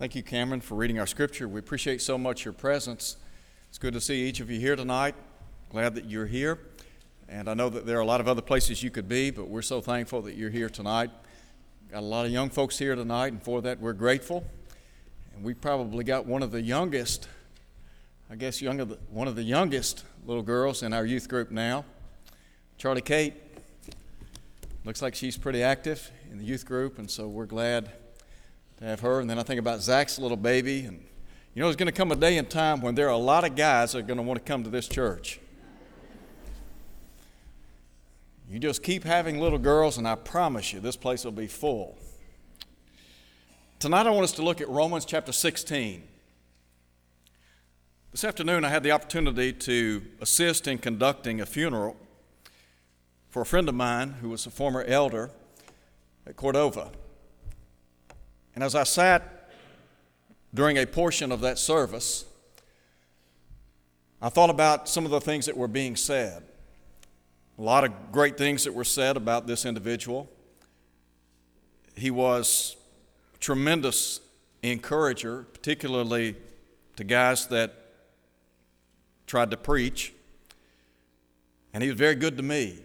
Thank 0.00 0.14
you, 0.14 0.22
Cameron, 0.22 0.62
for 0.62 0.76
reading 0.76 0.98
our 0.98 1.06
scripture. 1.06 1.46
We 1.46 1.60
appreciate 1.60 2.00
so 2.00 2.16
much 2.16 2.46
your 2.46 2.54
presence. 2.54 3.18
It's 3.68 3.76
good 3.76 3.92
to 3.92 4.00
see 4.00 4.26
each 4.26 4.40
of 4.40 4.50
you 4.50 4.58
here 4.58 4.74
tonight. 4.74 5.14
Glad 5.68 5.94
that 5.96 6.06
you're 6.06 6.24
here. 6.24 6.58
And 7.28 7.50
I 7.50 7.52
know 7.52 7.68
that 7.68 7.84
there 7.84 7.98
are 7.98 8.00
a 8.00 8.06
lot 8.06 8.18
of 8.18 8.26
other 8.26 8.40
places 8.40 8.82
you 8.82 8.90
could 8.90 9.10
be, 9.10 9.30
but 9.30 9.48
we're 9.48 9.60
so 9.60 9.82
thankful 9.82 10.22
that 10.22 10.36
you're 10.36 10.48
here 10.48 10.70
tonight. 10.70 11.10
Got 11.92 11.98
a 11.98 12.06
lot 12.06 12.24
of 12.24 12.32
young 12.32 12.48
folks 12.48 12.78
here 12.78 12.94
tonight, 12.94 13.34
and 13.34 13.42
for 13.42 13.60
that 13.60 13.78
we're 13.78 13.92
grateful. 13.92 14.42
And 15.34 15.44
we 15.44 15.52
probably 15.52 16.02
got 16.02 16.24
one 16.24 16.42
of 16.42 16.50
the 16.50 16.62
youngest, 16.62 17.28
I 18.30 18.36
guess, 18.36 18.62
younger, 18.62 18.86
one 19.10 19.28
of 19.28 19.36
the 19.36 19.42
youngest 19.42 20.06
little 20.24 20.42
girls 20.42 20.82
in 20.82 20.94
our 20.94 21.04
youth 21.04 21.28
group 21.28 21.50
now. 21.50 21.84
Charlie 22.78 23.02
Kate 23.02 23.34
looks 24.86 25.02
like 25.02 25.14
she's 25.14 25.36
pretty 25.36 25.62
active 25.62 26.10
in 26.30 26.38
the 26.38 26.44
youth 26.44 26.64
group, 26.64 26.98
and 26.98 27.10
so 27.10 27.28
we're 27.28 27.44
glad 27.44 27.90
to 28.80 28.86
have 28.86 29.00
her. 29.00 29.20
And 29.20 29.30
then 29.30 29.38
I 29.38 29.42
think 29.42 29.60
about 29.60 29.80
Zach's 29.82 30.18
little 30.18 30.36
baby. 30.36 30.80
And 30.80 31.04
you 31.54 31.60
know, 31.60 31.66
there's 31.66 31.76
going 31.76 31.86
to 31.86 31.92
come 31.92 32.10
a 32.12 32.16
day 32.16 32.38
and 32.38 32.48
time 32.48 32.80
when 32.80 32.94
there 32.94 33.06
are 33.06 33.12
a 33.12 33.16
lot 33.16 33.44
of 33.44 33.54
guys 33.54 33.92
that 33.92 33.98
are 33.98 34.02
going 34.02 34.16
to 34.16 34.22
want 34.22 34.38
to 34.38 34.44
come 34.44 34.64
to 34.64 34.70
this 34.70 34.88
church. 34.88 35.40
You 38.48 38.58
just 38.58 38.82
keep 38.82 39.04
having 39.04 39.38
little 39.38 39.60
girls, 39.60 39.96
and 39.96 40.08
I 40.08 40.16
promise 40.16 40.72
you, 40.72 40.80
this 40.80 40.96
place 40.96 41.24
will 41.24 41.30
be 41.30 41.46
full. 41.46 41.96
Tonight, 43.78 44.08
I 44.08 44.10
want 44.10 44.24
us 44.24 44.32
to 44.32 44.42
look 44.42 44.60
at 44.60 44.68
Romans 44.68 45.04
chapter 45.04 45.30
16. 45.30 46.02
This 48.10 48.24
afternoon, 48.24 48.64
I 48.64 48.68
had 48.68 48.82
the 48.82 48.90
opportunity 48.90 49.52
to 49.52 50.02
assist 50.20 50.66
in 50.66 50.78
conducting 50.78 51.40
a 51.40 51.46
funeral 51.46 51.96
for 53.28 53.42
a 53.42 53.46
friend 53.46 53.68
of 53.68 53.76
mine 53.76 54.16
who 54.20 54.30
was 54.30 54.46
a 54.46 54.50
former 54.50 54.82
elder 54.82 55.30
at 56.26 56.34
Cordova. 56.34 56.90
And 58.54 58.64
as 58.64 58.74
I 58.74 58.84
sat 58.84 59.50
during 60.52 60.76
a 60.76 60.86
portion 60.86 61.32
of 61.32 61.40
that 61.40 61.58
service, 61.58 62.24
I 64.20 64.28
thought 64.28 64.50
about 64.50 64.88
some 64.88 65.04
of 65.04 65.10
the 65.10 65.20
things 65.20 65.46
that 65.46 65.56
were 65.56 65.68
being 65.68 65.96
said. 65.96 66.42
A 67.58 67.62
lot 67.62 67.84
of 67.84 68.12
great 68.12 68.36
things 68.36 68.64
that 68.64 68.74
were 68.74 68.84
said 68.84 69.16
about 69.16 69.46
this 69.46 69.64
individual. 69.64 70.28
He 71.94 72.10
was 72.10 72.76
a 73.34 73.38
tremendous 73.38 74.20
encourager, 74.62 75.46
particularly 75.52 76.36
to 76.96 77.04
guys 77.04 77.46
that 77.48 77.74
tried 79.26 79.50
to 79.50 79.56
preach. 79.56 80.12
And 81.72 81.82
he 81.82 81.88
was 81.88 81.98
very 81.98 82.14
good 82.14 82.36
to 82.36 82.42
me. 82.42 82.78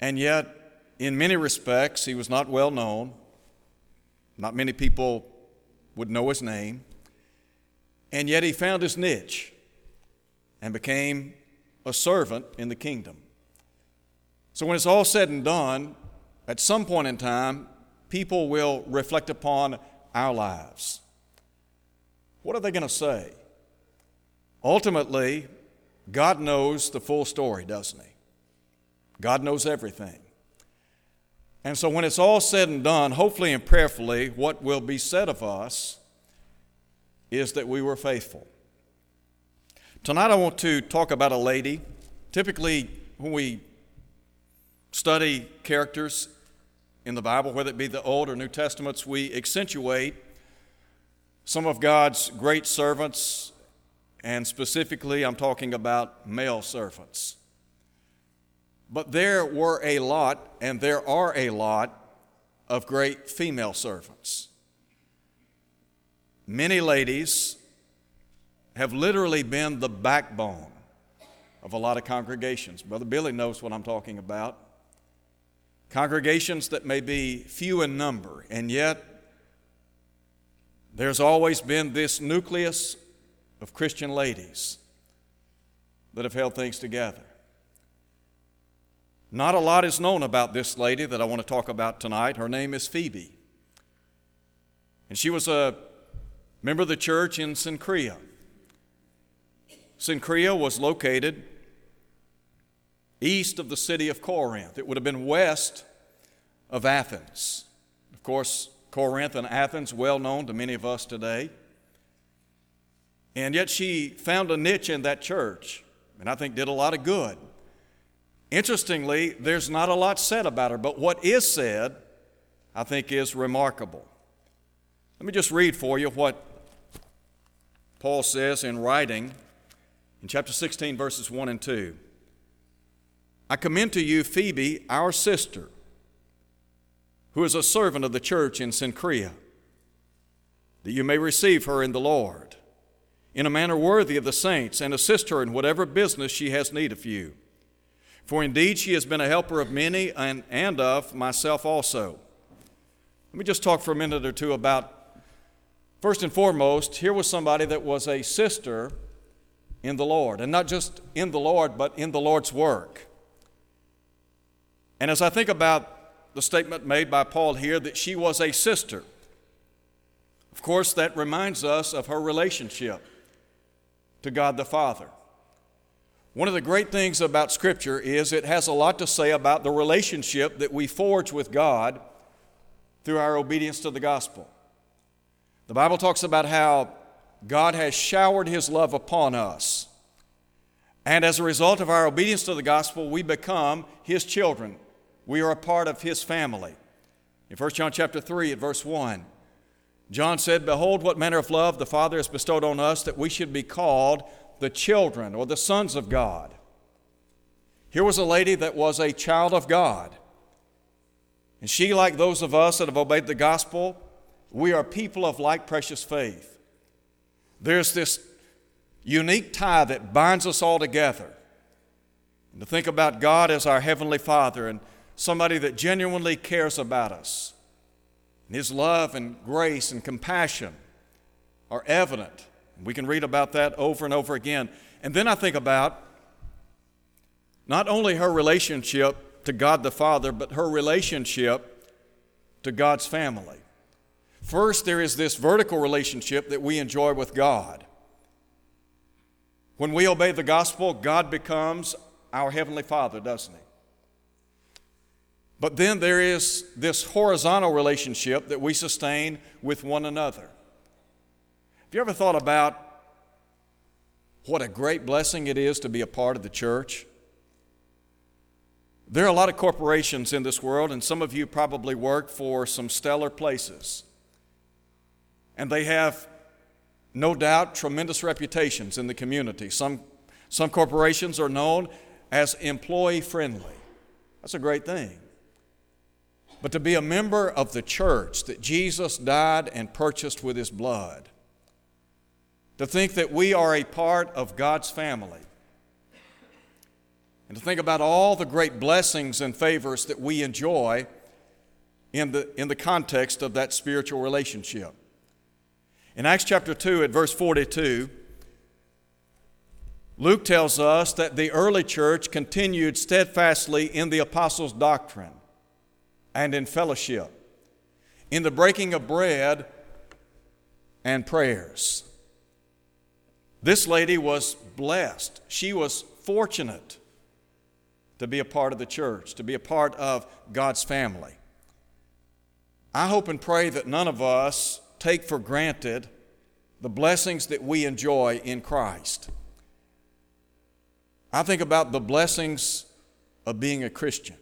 And 0.00 0.18
yet, 0.18 0.82
in 0.98 1.16
many 1.16 1.36
respects, 1.36 2.04
he 2.04 2.14
was 2.14 2.28
not 2.28 2.48
well 2.48 2.70
known. 2.70 3.12
Not 4.36 4.54
many 4.54 4.72
people 4.72 5.26
would 5.96 6.10
know 6.10 6.28
his 6.28 6.42
name. 6.42 6.84
And 8.12 8.28
yet 8.28 8.42
he 8.42 8.52
found 8.52 8.82
his 8.82 8.96
niche 8.96 9.52
and 10.62 10.72
became 10.72 11.34
a 11.84 11.92
servant 11.92 12.46
in 12.58 12.68
the 12.68 12.74
kingdom. 12.74 13.18
So 14.52 14.66
when 14.66 14.76
it's 14.76 14.86
all 14.86 15.04
said 15.04 15.28
and 15.28 15.44
done, 15.44 15.96
at 16.46 16.60
some 16.60 16.84
point 16.84 17.08
in 17.08 17.16
time, 17.16 17.68
people 18.08 18.48
will 18.48 18.84
reflect 18.86 19.30
upon 19.30 19.78
our 20.14 20.32
lives. 20.32 21.00
What 22.42 22.54
are 22.54 22.60
they 22.60 22.70
going 22.70 22.82
to 22.82 22.88
say? 22.88 23.32
Ultimately, 24.62 25.48
God 26.10 26.40
knows 26.40 26.90
the 26.90 27.00
full 27.00 27.24
story, 27.24 27.64
doesn't 27.64 28.00
He? 28.00 28.10
God 29.20 29.42
knows 29.42 29.66
everything. 29.66 30.20
And 31.64 31.78
so, 31.78 31.88
when 31.88 32.04
it's 32.04 32.18
all 32.18 32.40
said 32.40 32.68
and 32.68 32.84
done, 32.84 33.12
hopefully 33.12 33.54
and 33.54 33.64
prayerfully, 33.64 34.28
what 34.28 34.62
will 34.62 34.82
be 34.82 34.98
said 34.98 35.30
of 35.30 35.42
us 35.42 35.98
is 37.30 37.54
that 37.54 37.66
we 37.66 37.80
were 37.80 37.96
faithful. 37.96 38.46
Tonight, 40.02 40.30
I 40.30 40.34
want 40.34 40.58
to 40.58 40.82
talk 40.82 41.10
about 41.10 41.32
a 41.32 41.38
lady. 41.38 41.80
Typically, 42.32 42.90
when 43.16 43.32
we 43.32 43.62
study 44.92 45.48
characters 45.62 46.28
in 47.06 47.14
the 47.14 47.22
Bible, 47.22 47.52
whether 47.52 47.70
it 47.70 47.78
be 47.78 47.86
the 47.86 48.02
Old 48.02 48.28
or 48.28 48.36
New 48.36 48.48
Testaments, 48.48 49.06
we 49.06 49.32
accentuate 49.34 50.14
some 51.46 51.64
of 51.64 51.80
God's 51.80 52.30
great 52.30 52.66
servants, 52.66 53.52
and 54.22 54.46
specifically, 54.46 55.24
I'm 55.24 55.34
talking 55.34 55.72
about 55.72 56.28
male 56.28 56.60
servants. 56.60 57.36
But 58.94 59.10
there 59.10 59.44
were 59.44 59.80
a 59.82 59.98
lot, 59.98 60.54
and 60.60 60.80
there 60.80 61.06
are 61.06 61.36
a 61.36 61.50
lot, 61.50 62.00
of 62.68 62.86
great 62.86 63.28
female 63.28 63.72
servants. 63.72 64.48
Many 66.46 66.80
ladies 66.80 67.56
have 68.76 68.92
literally 68.92 69.42
been 69.42 69.80
the 69.80 69.88
backbone 69.88 70.70
of 71.62 71.72
a 71.72 71.76
lot 71.76 71.96
of 71.96 72.04
congregations. 72.04 72.82
Brother 72.82 73.04
Billy 73.04 73.32
knows 73.32 73.62
what 73.62 73.72
I'm 73.72 73.82
talking 73.82 74.16
about. 74.16 74.58
Congregations 75.90 76.68
that 76.68 76.86
may 76.86 77.00
be 77.00 77.38
few 77.38 77.82
in 77.82 77.96
number, 77.96 78.46
and 78.48 78.70
yet 78.70 79.04
there's 80.94 81.18
always 81.18 81.60
been 81.60 81.92
this 81.92 82.20
nucleus 82.20 82.96
of 83.60 83.74
Christian 83.74 84.10
ladies 84.10 84.78
that 86.14 86.24
have 86.24 86.34
held 86.34 86.54
things 86.54 86.78
together. 86.78 87.22
Not 89.34 89.56
a 89.56 89.58
lot 89.58 89.84
is 89.84 89.98
known 89.98 90.22
about 90.22 90.54
this 90.54 90.78
lady 90.78 91.06
that 91.06 91.20
I 91.20 91.24
want 91.24 91.42
to 91.42 91.46
talk 91.46 91.68
about 91.68 91.98
tonight. 91.98 92.36
Her 92.36 92.48
name 92.48 92.72
is 92.72 92.86
Phoebe. 92.86 93.36
And 95.10 95.18
she 95.18 95.28
was 95.28 95.48
a 95.48 95.74
member 96.62 96.82
of 96.82 96.88
the 96.88 96.96
church 96.96 97.40
in 97.40 97.54
Cenchrea. 97.54 98.16
Cenchrea 99.98 100.56
was 100.56 100.78
located 100.78 101.42
east 103.20 103.58
of 103.58 103.70
the 103.70 103.76
city 103.76 104.08
of 104.08 104.22
Corinth. 104.22 104.78
It 104.78 104.86
would 104.86 104.96
have 104.96 105.02
been 105.02 105.26
west 105.26 105.84
of 106.70 106.84
Athens. 106.84 107.64
Of 108.12 108.22
course, 108.22 108.68
Corinth 108.92 109.34
and 109.34 109.48
Athens, 109.48 109.92
well 109.92 110.20
known 110.20 110.46
to 110.46 110.52
many 110.52 110.74
of 110.74 110.86
us 110.86 111.04
today. 111.04 111.50
And 113.34 113.52
yet 113.52 113.68
she 113.68 114.10
found 114.10 114.52
a 114.52 114.56
niche 114.56 114.90
in 114.90 115.02
that 115.02 115.20
church, 115.20 115.82
and 116.20 116.30
I 116.30 116.36
think 116.36 116.54
did 116.54 116.68
a 116.68 116.72
lot 116.72 116.94
of 116.94 117.02
good. 117.02 117.36
Interestingly, 118.54 119.30
there's 119.30 119.68
not 119.68 119.88
a 119.88 119.94
lot 119.94 120.20
said 120.20 120.46
about 120.46 120.70
her, 120.70 120.78
but 120.78 120.96
what 120.96 121.24
is 121.24 121.52
said, 121.52 121.96
I 122.72 122.84
think, 122.84 123.10
is 123.10 123.34
remarkable. 123.34 124.06
Let 125.18 125.26
me 125.26 125.32
just 125.32 125.50
read 125.50 125.74
for 125.74 125.98
you 125.98 126.08
what 126.08 126.40
Paul 127.98 128.22
says 128.22 128.62
in 128.62 128.78
writing 128.78 129.32
in 130.22 130.28
chapter 130.28 130.52
16, 130.52 130.96
verses 130.96 131.32
1 131.32 131.48
and 131.48 131.60
2. 131.60 131.96
I 133.50 133.56
commend 133.56 133.92
to 133.94 134.00
you 134.00 134.22
Phoebe, 134.22 134.86
our 134.88 135.10
sister, 135.10 135.68
who 137.32 137.42
is 137.42 137.56
a 137.56 137.62
servant 137.62 138.04
of 138.04 138.12
the 138.12 138.20
church 138.20 138.60
in 138.60 138.70
Cenchrea, 138.70 139.32
that 140.84 140.92
you 140.92 141.02
may 141.02 141.18
receive 141.18 141.64
her 141.64 141.82
in 141.82 141.90
the 141.90 141.98
Lord 141.98 142.54
in 143.34 143.46
a 143.46 143.50
manner 143.50 143.76
worthy 143.76 144.16
of 144.16 144.22
the 144.22 144.32
saints 144.32 144.80
and 144.80 144.94
assist 144.94 145.30
her 145.30 145.42
in 145.42 145.52
whatever 145.52 145.84
business 145.84 146.30
she 146.30 146.50
has 146.50 146.72
need 146.72 146.92
of 146.92 147.04
you 147.04 147.34
for 148.26 148.42
indeed 148.42 148.78
she 148.78 148.94
has 148.94 149.04
been 149.04 149.20
a 149.20 149.28
helper 149.28 149.60
of 149.60 149.70
many 149.70 150.12
and, 150.12 150.42
and 150.50 150.80
of 150.80 151.14
myself 151.14 151.64
also. 151.64 152.18
Let 153.32 153.38
me 153.38 153.44
just 153.44 153.62
talk 153.62 153.82
for 153.82 153.92
a 153.92 153.96
minute 153.96 154.24
or 154.24 154.32
two 154.32 154.52
about, 154.52 155.18
first 156.00 156.22
and 156.22 156.32
foremost, 156.32 156.96
here 156.96 157.12
was 157.12 157.28
somebody 157.28 157.64
that 157.64 157.82
was 157.82 158.08
a 158.08 158.22
sister 158.22 158.92
in 159.82 159.96
the 159.96 160.04
Lord, 160.04 160.40
and 160.40 160.50
not 160.50 160.66
just 160.66 161.02
in 161.14 161.30
the 161.30 161.38
Lord, 161.38 161.76
but 161.76 161.92
in 161.98 162.12
the 162.12 162.20
Lord's 162.20 162.52
work. 162.52 163.06
And 164.98 165.10
as 165.10 165.20
I 165.20 165.28
think 165.28 165.48
about 165.48 166.34
the 166.34 166.40
statement 166.40 166.86
made 166.86 167.10
by 167.10 167.24
Paul 167.24 167.54
here 167.54 167.78
that 167.80 167.96
she 167.96 168.16
was 168.16 168.40
a 168.40 168.52
sister, 168.52 169.02
of 170.52 170.62
course, 170.62 170.92
that 170.94 171.16
reminds 171.16 171.64
us 171.64 171.92
of 171.92 172.06
her 172.06 172.20
relationship 172.20 173.04
to 174.22 174.30
God 174.30 174.56
the 174.56 174.64
Father. 174.64 175.08
One 176.34 176.48
of 176.48 176.54
the 176.54 176.60
great 176.60 176.90
things 176.90 177.20
about 177.20 177.52
Scripture 177.52 178.00
is 178.00 178.32
it 178.32 178.44
has 178.44 178.66
a 178.66 178.72
lot 178.72 178.98
to 178.98 179.06
say 179.06 179.30
about 179.30 179.62
the 179.62 179.70
relationship 179.70 180.58
that 180.58 180.72
we 180.72 180.88
forge 180.88 181.32
with 181.32 181.52
God 181.52 182.00
through 183.04 183.18
our 183.18 183.36
obedience 183.36 183.78
to 183.80 183.92
the 183.92 184.00
gospel. 184.00 184.50
The 185.68 185.74
Bible 185.74 185.96
talks 185.96 186.24
about 186.24 186.46
how 186.46 186.92
God 187.46 187.76
has 187.76 187.94
showered 187.94 188.48
His 188.48 188.68
love 188.68 188.94
upon 188.94 189.36
us. 189.36 189.86
And 191.06 191.24
as 191.24 191.38
a 191.38 191.44
result 191.44 191.80
of 191.80 191.88
our 191.88 192.04
obedience 192.04 192.42
to 192.44 192.54
the 192.54 192.62
gospel, 192.64 193.10
we 193.10 193.22
become 193.22 193.84
His 194.02 194.24
children. 194.24 194.76
We 195.26 195.40
are 195.40 195.52
a 195.52 195.56
part 195.56 195.86
of 195.86 196.02
His 196.02 196.24
family. 196.24 196.74
In 197.48 197.56
1 197.56 197.70
John 197.70 197.92
chapter 197.92 198.20
3 198.20 198.50
at 198.50 198.58
verse 198.58 198.84
1, 198.84 199.24
John 200.10 200.38
said, 200.38 200.66
Behold, 200.66 201.04
what 201.04 201.16
manner 201.16 201.38
of 201.38 201.50
love 201.50 201.78
the 201.78 201.86
Father 201.86 202.16
has 202.16 202.26
bestowed 202.26 202.64
on 202.64 202.80
us 202.80 203.04
that 203.04 203.16
we 203.16 203.28
should 203.28 203.52
be 203.52 203.62
called 203.62 204.24
the 204.64 204.70
children 204.70 205.34
or 205.34 205.44
the 205.44 205.58
sons 205.58 205.94
of 205.94 206.08
God. 206.08 206.50
Here 207.90 208.02
was 208.02 208.16
a 208.16 208.24
lady 208.24 208.54
that 208.54 208.74
was 208.74 208.98
a 208.98 209.12
child 209.12 209.52
of 209.52 209.68
God. 209.68 210.16
And 211.60 211.68
she, 211.68 211.92
like 211.92 212.16
those 212.16 212.40
of 212.40 212.54
us 212.54 212.78
that 212.78 212.88
have 212.88 212.96
obeyed 212.96 213.26
the 213.26 213.34
gospel, 213.34 214.00
We 214.50 214.72
are 214.72 214.82
people 214.82 215.26
of 215.26 215.38
like 215.38 215.66
precious 215.66 216.02
faith. 216.02 216.58
There's 217.60 217.92
this 217.92 218.20
unique 219.02 219.52
tie 219.52 219.84
that 219.84 220.14
binds 220.14 220.46
us 220.46 220.62
all 220.62 220.78
together. 220.78 221.30
And 222.52 222.60
to 222.60 222.66
think 222.66 222.86
about 222.86 223.20
God 223.20 223.50
as 223.50 223.66
our 223.66 223.82
Heavenly 223.82 224.16
Father 224.16 224.66
and 224.66 224.80
somebody 225.14 225.58
that 225.58 225.76
genuinely 225.76 226.36
cares 226.36 226.78
about 226.78 227.12
us. 227.12 227.52
And 228.48 228.56
His 228.56 228.72
love 228.72 229.14
and 229.14 229.36
grace 229.44 229.92
and 229.92 230.02
compassion 230.02 230.74
are 231.70 231.84
evident. 231.86 232.46
We 232.82 232.94
can 232.94 233.06
read 233.06 233.24
about 233.24 233.52
that 233.52 233.74
over 233.74 234.04
and 234.04 234.12
over 234.12 234.34
again. 234.34 234.68
And 235.02 235.14
then 235.14 235.28
I 235.28 235.34
think 235.34 235.54
about 235.54 236.02
not 237.66 237.88
only 237.88 238.16
her 238.16 238.32
relationship 238.32 239.44
to 239.44 239.52
God 239.52 239.82
the 239.82 239.90
Father, 239.90 240.32
but 240.32 240.52
her 240.52 240.68
relationship 240.68 241.92
to 242.62 242.72
God's 242.72 243.06
family. 243.06 243.58
First, 244.42 244.84
there 244.84 245.00
is 245.00 245.16
this 245.16 245.36
vertical 245.36 245.78
relationship 245.78 246.48
that 246.50 246.60
we 246.60 246.78
enjoy 246.78 247.14
with 247.14 247.34
God. 247.34 247.84
When 249.76 249.92
we 249.92 250.06
obey 250.06 250.32
the 250.32 250.42
gospel, 250.42 250.94
God 250.94 251.30
becomes 251.30 251.94
our 252.32 252.50
Heavenly 252.50 252.82
Father, 252.82 253.20
doesn't 253.20 253.54
He? 253.54 253.60
But 255.60 255.76
then 255.76 256.00
there 256.00 256.20
is 256.20 256.64
this 256.76 257.04
horizontal 257.04 257.72
relationship 257.72 258.48
that 258.48 258.60
we 258.60 258.74
sustain 258.74 259.38
with 259.62 259.82
one 259.84 260.04
another. 260.04 260.50
Have 261.94 261.98
you 261.98 262.02
ever 262.02 262.12
thought 262.12 262.34
about 262.34 262.76
what 264.46 264.60
a 264.62 264.66
great 264.66 265.06
blessing 265.06 265.46
it 265.46 265.56
is 265.56 265.78
to 265.78 265.88
be 265.88 266.00
a 266.00 266.08
part 266.08 266.36
of 266.36 266.42
the 266.42 266.48
church? 266.48 267.06
There 269.06 269.24
are 269.24 269.28
a 269.28 269.32
lot 269.32 269.48
of 269.48 269.56
corporations 269.56 270.32
in 270.32 270.42
this 270.42 270.60
world, 270.60 270.90
and 270.90 271.04
some 271.04 271.22
of 271.22 271.32
you 271.32 271.46
probably 271.46 271.94
work 271.94 272.30
for 272.30 272.66
some 272.66 272.88
stellar 272.88 273.30
places. 273.30 274.02
And 275.56 275.70
they 275.70 275.84
have, 275.84 276.26
no 277.14 277.32
doubt, 277.32 277.76
tremendous 277.76 278.24
reputations 278.24 278.98
in 278.98 279.06
the 279.06 279.14
community. 279.14 279.70
Some, 279.70 280.00
some 280.48 280.70
corporations 280.70 281.38
are 281.38 281.48
known 281.48 281.86
as 282.32 282.54
employee 282.54 283.20
friendly. 283.20 283.76
That's 284.40 284.54
a 284.54 284.58
great 284.58 284.84
thing. 284.84 285.16
But 286.60 286.72
to 286.72 286.80
be 286.80 286.96
a 286.96 287.00
member 287.00 287.48
of 287.48 287.70
the 287.70 287.82
church 287.82 288.42
that 288.46 288.60
Jesus 288.60 289.16
died 289.16 289.70
and 289.72 289.94
purchased 289.94 290.42
with 290.42 290.56
his 290.56 290.70
blood, 290.70 291.28
to 292.78 292.86
think 292.86 293.14
that 293.14 293.32
we 293.32 293.54
are 293.54 293.74
a 293.74 293.84
part 293.84 294.28
of 294.30 294.56
God's 294.56 294.90
family, 294.90 295.40
and 297.48 297.56
to 297.56 297.62
think 297.62 297.78
about 297.78 298.00
all 298.00 298.36
the 298.36 298.46
great 298.46 298.80
blessings 298.80 299.40
and 299.40 299.56
favors 299.56 300.06
that 300.06 300.20
we 300.20 300.42
enjoy 300.42 301.06
in 302.12 302.32
the, 302.32 302.48
in 302.60 302.68
the 302.68 302.76
context 302.76 303.42
of 303.42 303.54
that 303.54 303.72
spiritual 303.72 304.20
relationship. 304.20 304.94
In 306.16 306.26
Acts 306.26 306.44
chapter 306.44 306.74
2, 306.74 307.04
at 307.04 307.10
verse 307.10 307.32
42, 307.32 308.08
Luke 310.16 310.44
tells 310.44 310.78
us 310.78 311.12
that 311.14 311.34
the 311.34 311.50
early 311.50 311.82
church 311.82 312.30
continued 312.30 312.96
steadfastly 312.96 313.86
in 313.86 314.10
the 314.10 314.20
apostles' 314.20 314.72
doctrine 314.72 315.32
and 316.34 316.54
in 316.54 316.66
fellowship, 316.66 317.30
in 318.30 318.44
the 318.44 318.50
breaking 318.50 318.94
of 318.94 319.08
bread 319.08 319.66
and 321.04 321.26
prayers. 321.26 322.04
This 323.64 323.88
lady 323.88 324.18
was 324.18 324.56
blessed. 324.76 325.40
She 325.48 325.72
was 325.72 326.04
fortunate 326.20 326.98
to 328.18 328.26
be 328.26 328.38
a 328.38 328.44
part 328.44 328.74
of 328.74 328.78
the 328.78 328.84
church, 328.84 329.32
to 329.36 329.42
be 329.42 329.54
a 329.54 329.58
part 329.58 329.94
of 329.94 330.26
God's 330.52 330.84
family. 330.84 331.32
I 332.94 333.06
hope 333.06 333.26
and 333.26 333.40
pray 333.40 333.70
that 333.70 333.86
none 333.86 334.06
of 334.06 334.20
us 334.20 334.82
take 334.98 335.24
for 335.24 335.38
granted 335.38 336.10
the 336.82 336.90
blessings 336.90 337.46
that 337.46 337.64
we 337.64 337.86
enjoy 337.86 338.38
in 338.44 338.60
Christ. 338.60 339.30
I 341.32 341.42
think 341.42 341.62
about 341.62 341.90
the 341.90 342.00
blessings 342.00 342.84
of 343.46 343.60
being 343.60 343.82
a 343.82 343.88
Christian. 343.88 344.36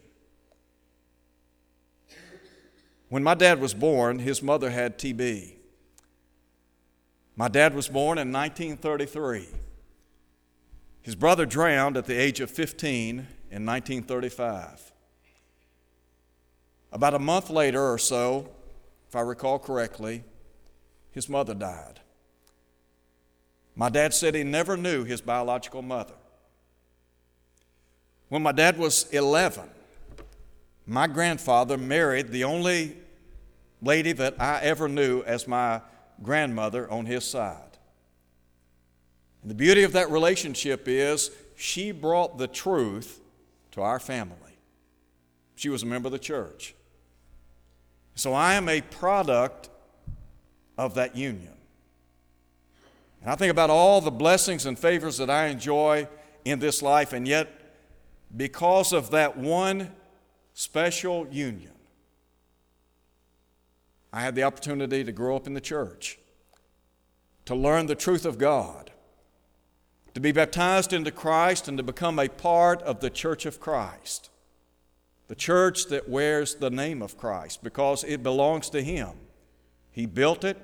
When 3.08 3.22
my 3.22 3.34
dad 3.34 3.60
was 3.60 3.72
born, 3.72 4.18
his 4.18 4.42
mother 4.42 4.70
had 4.70 4.98
TB. 4.98 5.61
My 7.36 7.48
dad 7.48 7.74
was 7.74 7.88
born 7.88 8.18
in 8.18 8.32
1933. 8.32 9.48
His 11.00 11.14
brother 11.14 11.46
drowned 11.46 11.96
at 11.96 12.04
the 12.04 12.14
age 12.14 12.40
of 12.40 12.50
15 12.50 13.10
in 13.50 13.66
1935. 13.66 14.92
About 16.92 17.14
a 17.14 17.18
month 17.18 17.48
later 17.48 17.90
or 17.90 17.98
so, 17.98 18.50
if 19.08 19.16
I 19.16 19.22
recall 19.22 19.58
correctly, 19.58 20.24
his 21.10 21.28
mother 21.28 21.54
died. 21.54 22.00
My 23.74 23.88
dad 23.88 24.12
said 24.12 24.34
he 24.34 24.44
never 24.44 24.76
knew 24.76 25.04
his 25.04 25.22
biological 25.22 25.80
mother. 25.80 26.14
When 28.28 28.42
my 28.42 28.52
dad 28.52 28.78
was 28.78 29.08
11, 29.10 29.68
my 30.86 31.06
grandfather 31.06 31.78
married 31.78 32.28
the 32.28 32.44
only 32.44 32.96
lady 33.80 34.12
that 34.12 34.40
I 34.40 34.60
ever 34.60 34.88
knew 34.88 35.22
as 35.22 35.48
my 35.48 35.80
grandmother 36.22 36.90
on 36.90 37.06
his 37.06 37.24
side. 37.24 37.78
And 39.42 39.50
the 39.50 39.54
beauty 39.54 39.82
of 39.82 39.92
that 39.92 40.10
relationship 40.10 40.84
is 40.86 41.30
she 41.56 41.92
brought 41.92 42.38
the 42.38 42.46
truth 42.46 43.20
to 43.72 43.82
our 43.82 43.98
family. 43.98 44.36
She 45.56 45.68
was 45.68 45.82
a 45.82 45.86
member 45.86 46.08
of 46.08 46.12
the 46.12 46.18
church. 46.18 46.74
So 48.14 48.32
I 48.32 48.54
am 48.54 48.68
a 48.68 48.80
product 48.80 49.68
of 50.78 50.94
that 50.94 51.16
union. 51.16 51.54
And 53.20 53.30
I 53.30 53.36
think 53.36 53.50
about 53.50 53.70
all 53.70 54.00
the 54.00 54.10
blessings 54.10 54.66
and 54.66 54.78
favors 54.78 55.18
that 55.18 55.30
I 55.30 55.46
enjoy 55.46 56.08
in 56.44 56.58
this 56.58 56.82
life, 56.82 57.12
and 57.12 57.26
yet 57.26 57.48
because 58.36 58.92
of 58.92 59.10
that 59.10 59.36
one 59.36 59.92
special 60.54 61.26
union. 61.30 61.72
I 64.12 64.20
had 64.20 64.34
the 64.34 64.42
opportunity 64.42 65.04
to 65.04 65.12
grow 65.12 65.36
up 65.36 65.46
in 65.46 65.54
the 65.54 65.60
church, 65.60 66.18
to 67.46 67.54
learn 67.54 67.86
the 67.86 67.94
truth 67.94 68.26
of 68.26 68.38
God, 68.38 68.90
to 70.14 70.20
be 70.20 70.32
baptized 70.32 70.92
into 70.92 71.10
Christ, 71.10 71.66
and 71.66 71.78
to 71.78 71.82
become 71.82 72.18
a 72.18 72.28
part 72.28 72.82
of 72.82 73.00
the 73.00 73.08
church 73.08 73.46
of 73.46 73.58
Christ, 73.58 74.28
the 75.28 75.34
church 75.34 75.86
that 75.86 76.08
wears 76.08 76.56
the 76.56 76.68
name 76.68 77.00
of 77.00 77.16
Christ 77.16 77.62
because 77.62 78.04
it 78.04 78.22
belongs 78.22 78.68
to 78.70 78.82
Him. 78.82 79.12
He 79.90 80.04
built 80.04 80.44
it, 80.44 80.58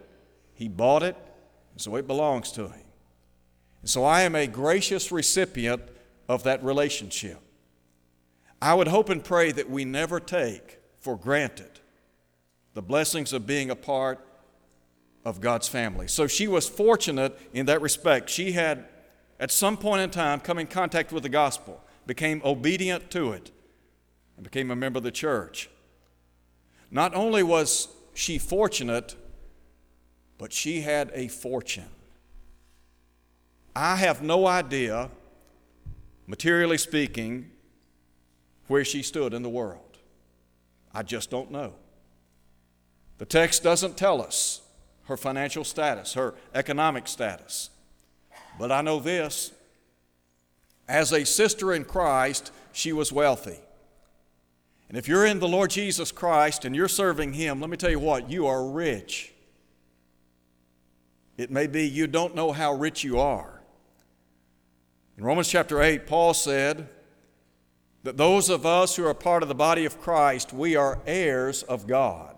He 0.52 0.68
bought 0.68 1.02
it, 1.02 1.16
and 1.72 1.80
so 1.80 1.96
it 1.96 2.06
belongs 2.06 2.52
to 2.52 2.64
Him. 2.64 2.84
And 3.80 3.88
so 3.88 4.04
I 4.04 4.22
am 4.22 4.34
a 4.34 4.46
gracious 4.46 5.10
recipient 5.10 5.80
of 6.28 6.42
that 6.42 6.62
relationship. 6.62 7.40
I 8.60 8.74
would 8.74 8.88
hope 8.88 9.08
and 9.08 9.24
pray 9.24 9.52
that 9.52 9.70
we 9.70 9.86
never 9.86 10.20
take 10.20 10.80
for 11.00 11.16
granted 11.16 11.77
the 12.78 12.82
blessings 12.82 13.32
of 13.32 13.44
being 13.44 13.70
a 13.70 13.74
part 13.74 14.24
of 15.24 15.40
God's 15.40 15.66
family. 15.66 16.06
So 16.06 16.28
she 16.28 16.46
was 16.46 16.68
fortunate 16.68 17.36
in 17.52 17.66
that 17.66 17.82
respect. 17.82 18.30
She 18.30 18.52
had, 18.52 18.84
at 19.40 19.50
some 19.50 19.76
point 19.76 20.02
in 20.02 20.10
time, 20.10 20.38
come 20.38 20.58
in 20.60 20.68
contact 20.68 21.10
with 21.10 21.24
the 21.24 21.28
gospel, 21.28 21.82
became 22.06 22.40
obedient 22.44 23.10
to 23.10 23.32
it, 23.32 23.50
and 24.36 24.44
became 24.44 24.70
a 24.70 24.76
member 24.76 24.98
of 24.98 25.02
the 25.02 25.10
church. 25.10 25.68
Not 26.88 27.16
only 27.16 27.42
was 27.42 27.88
she 28.14 28.38
fortunate, 28.38 29.16
but 30.38 30.52
she 30.52 30.82
had 30.82 31.10
a 31.14 31.26
fortune. 31.26 31.90
I 33.74 33.96
have 33.96 34.22
no 34.22 34.46
idea, 34.46 35.10
materially 36.28 36.78
speaking, 36.78 37.50
where 38.68 38.84
she 38.84 39.02
stood 39.02 39.34
in 39.34 39.42
the 39.42 39.48
world. 39.48 39.98
I 40.94 41.02
just 41.02 41.28
don't 41.28 41.50
know. 41.50 41.74
The 43.18 43.26
text 43.26 43.62
doesn't 43.62 43.96
tell 43.96 44.22
us 44.22 44.62
her 45.04 45.16
financial 45.16 45.64
status, 45.64 46.14
her 46.14 46.34
economic 46.54 47.08
status. 47.08 47.70
But 48.58 48.70
I 48.72 48.80
know 48.80 49.00
this 49.00 49.52
as 50.88 51.12
a 51.12 51.26
sister 51.26 51.72
in 51.74 51.84
Christ, 51.84 52.52
she 52.72 52.92
was 52.92 53.12
wealthy. 53.12 53.58
And 54.88 54.96
if 54.96 55.06
you're 55.06 55.26
in 55.26 55.38
the 55.38 55.48
Lord 55.48 55.70
Jesus 55.70 56.10
Christ 56.12 56.64
and 56.64 56.74
you're 56.74 56.88
serving 56.88 57.34
Him, 57.34 57.60
let 57.60 57.68
me 57.68 57.76
tell 57.76 57.90
you 57.90 57.98
what, 57.98 58.30
you 58.30 58.46
are 58.46 58.64
rich. 58.64 59.34
It 61.36 61.50
may 61.50 61.66
be 61.66 61.86
you 61.86 62.06
don't 62.06 62.34
know 62.34 62.52
how 62.52 62.72
rich 62.72 63.04
you 63.04 63.18
are. 63.18 63.60
In 65.18 65.24
Romans 65.24 65.48
chapter 65.48 65.82
8, 65.82 66.06
Paul 66.06 66.32
said, 66.32 66.88
that 68.04 68.16
those 68.16 68.48
of 68.48 68.64
us 68.64 68.96
who 68.96 69.04
are 69.04 69.12
part 69.12 69.42
of 69.42 69.48
the 69.48 69.54
body 69.54 69.84
of 69.84 70.00
Christ, 70.00 70.52
we 70.52 70.76
are 70.76 71.00
heirs 71.04 71.64
of 71.64 71.86
God 71.86 72.37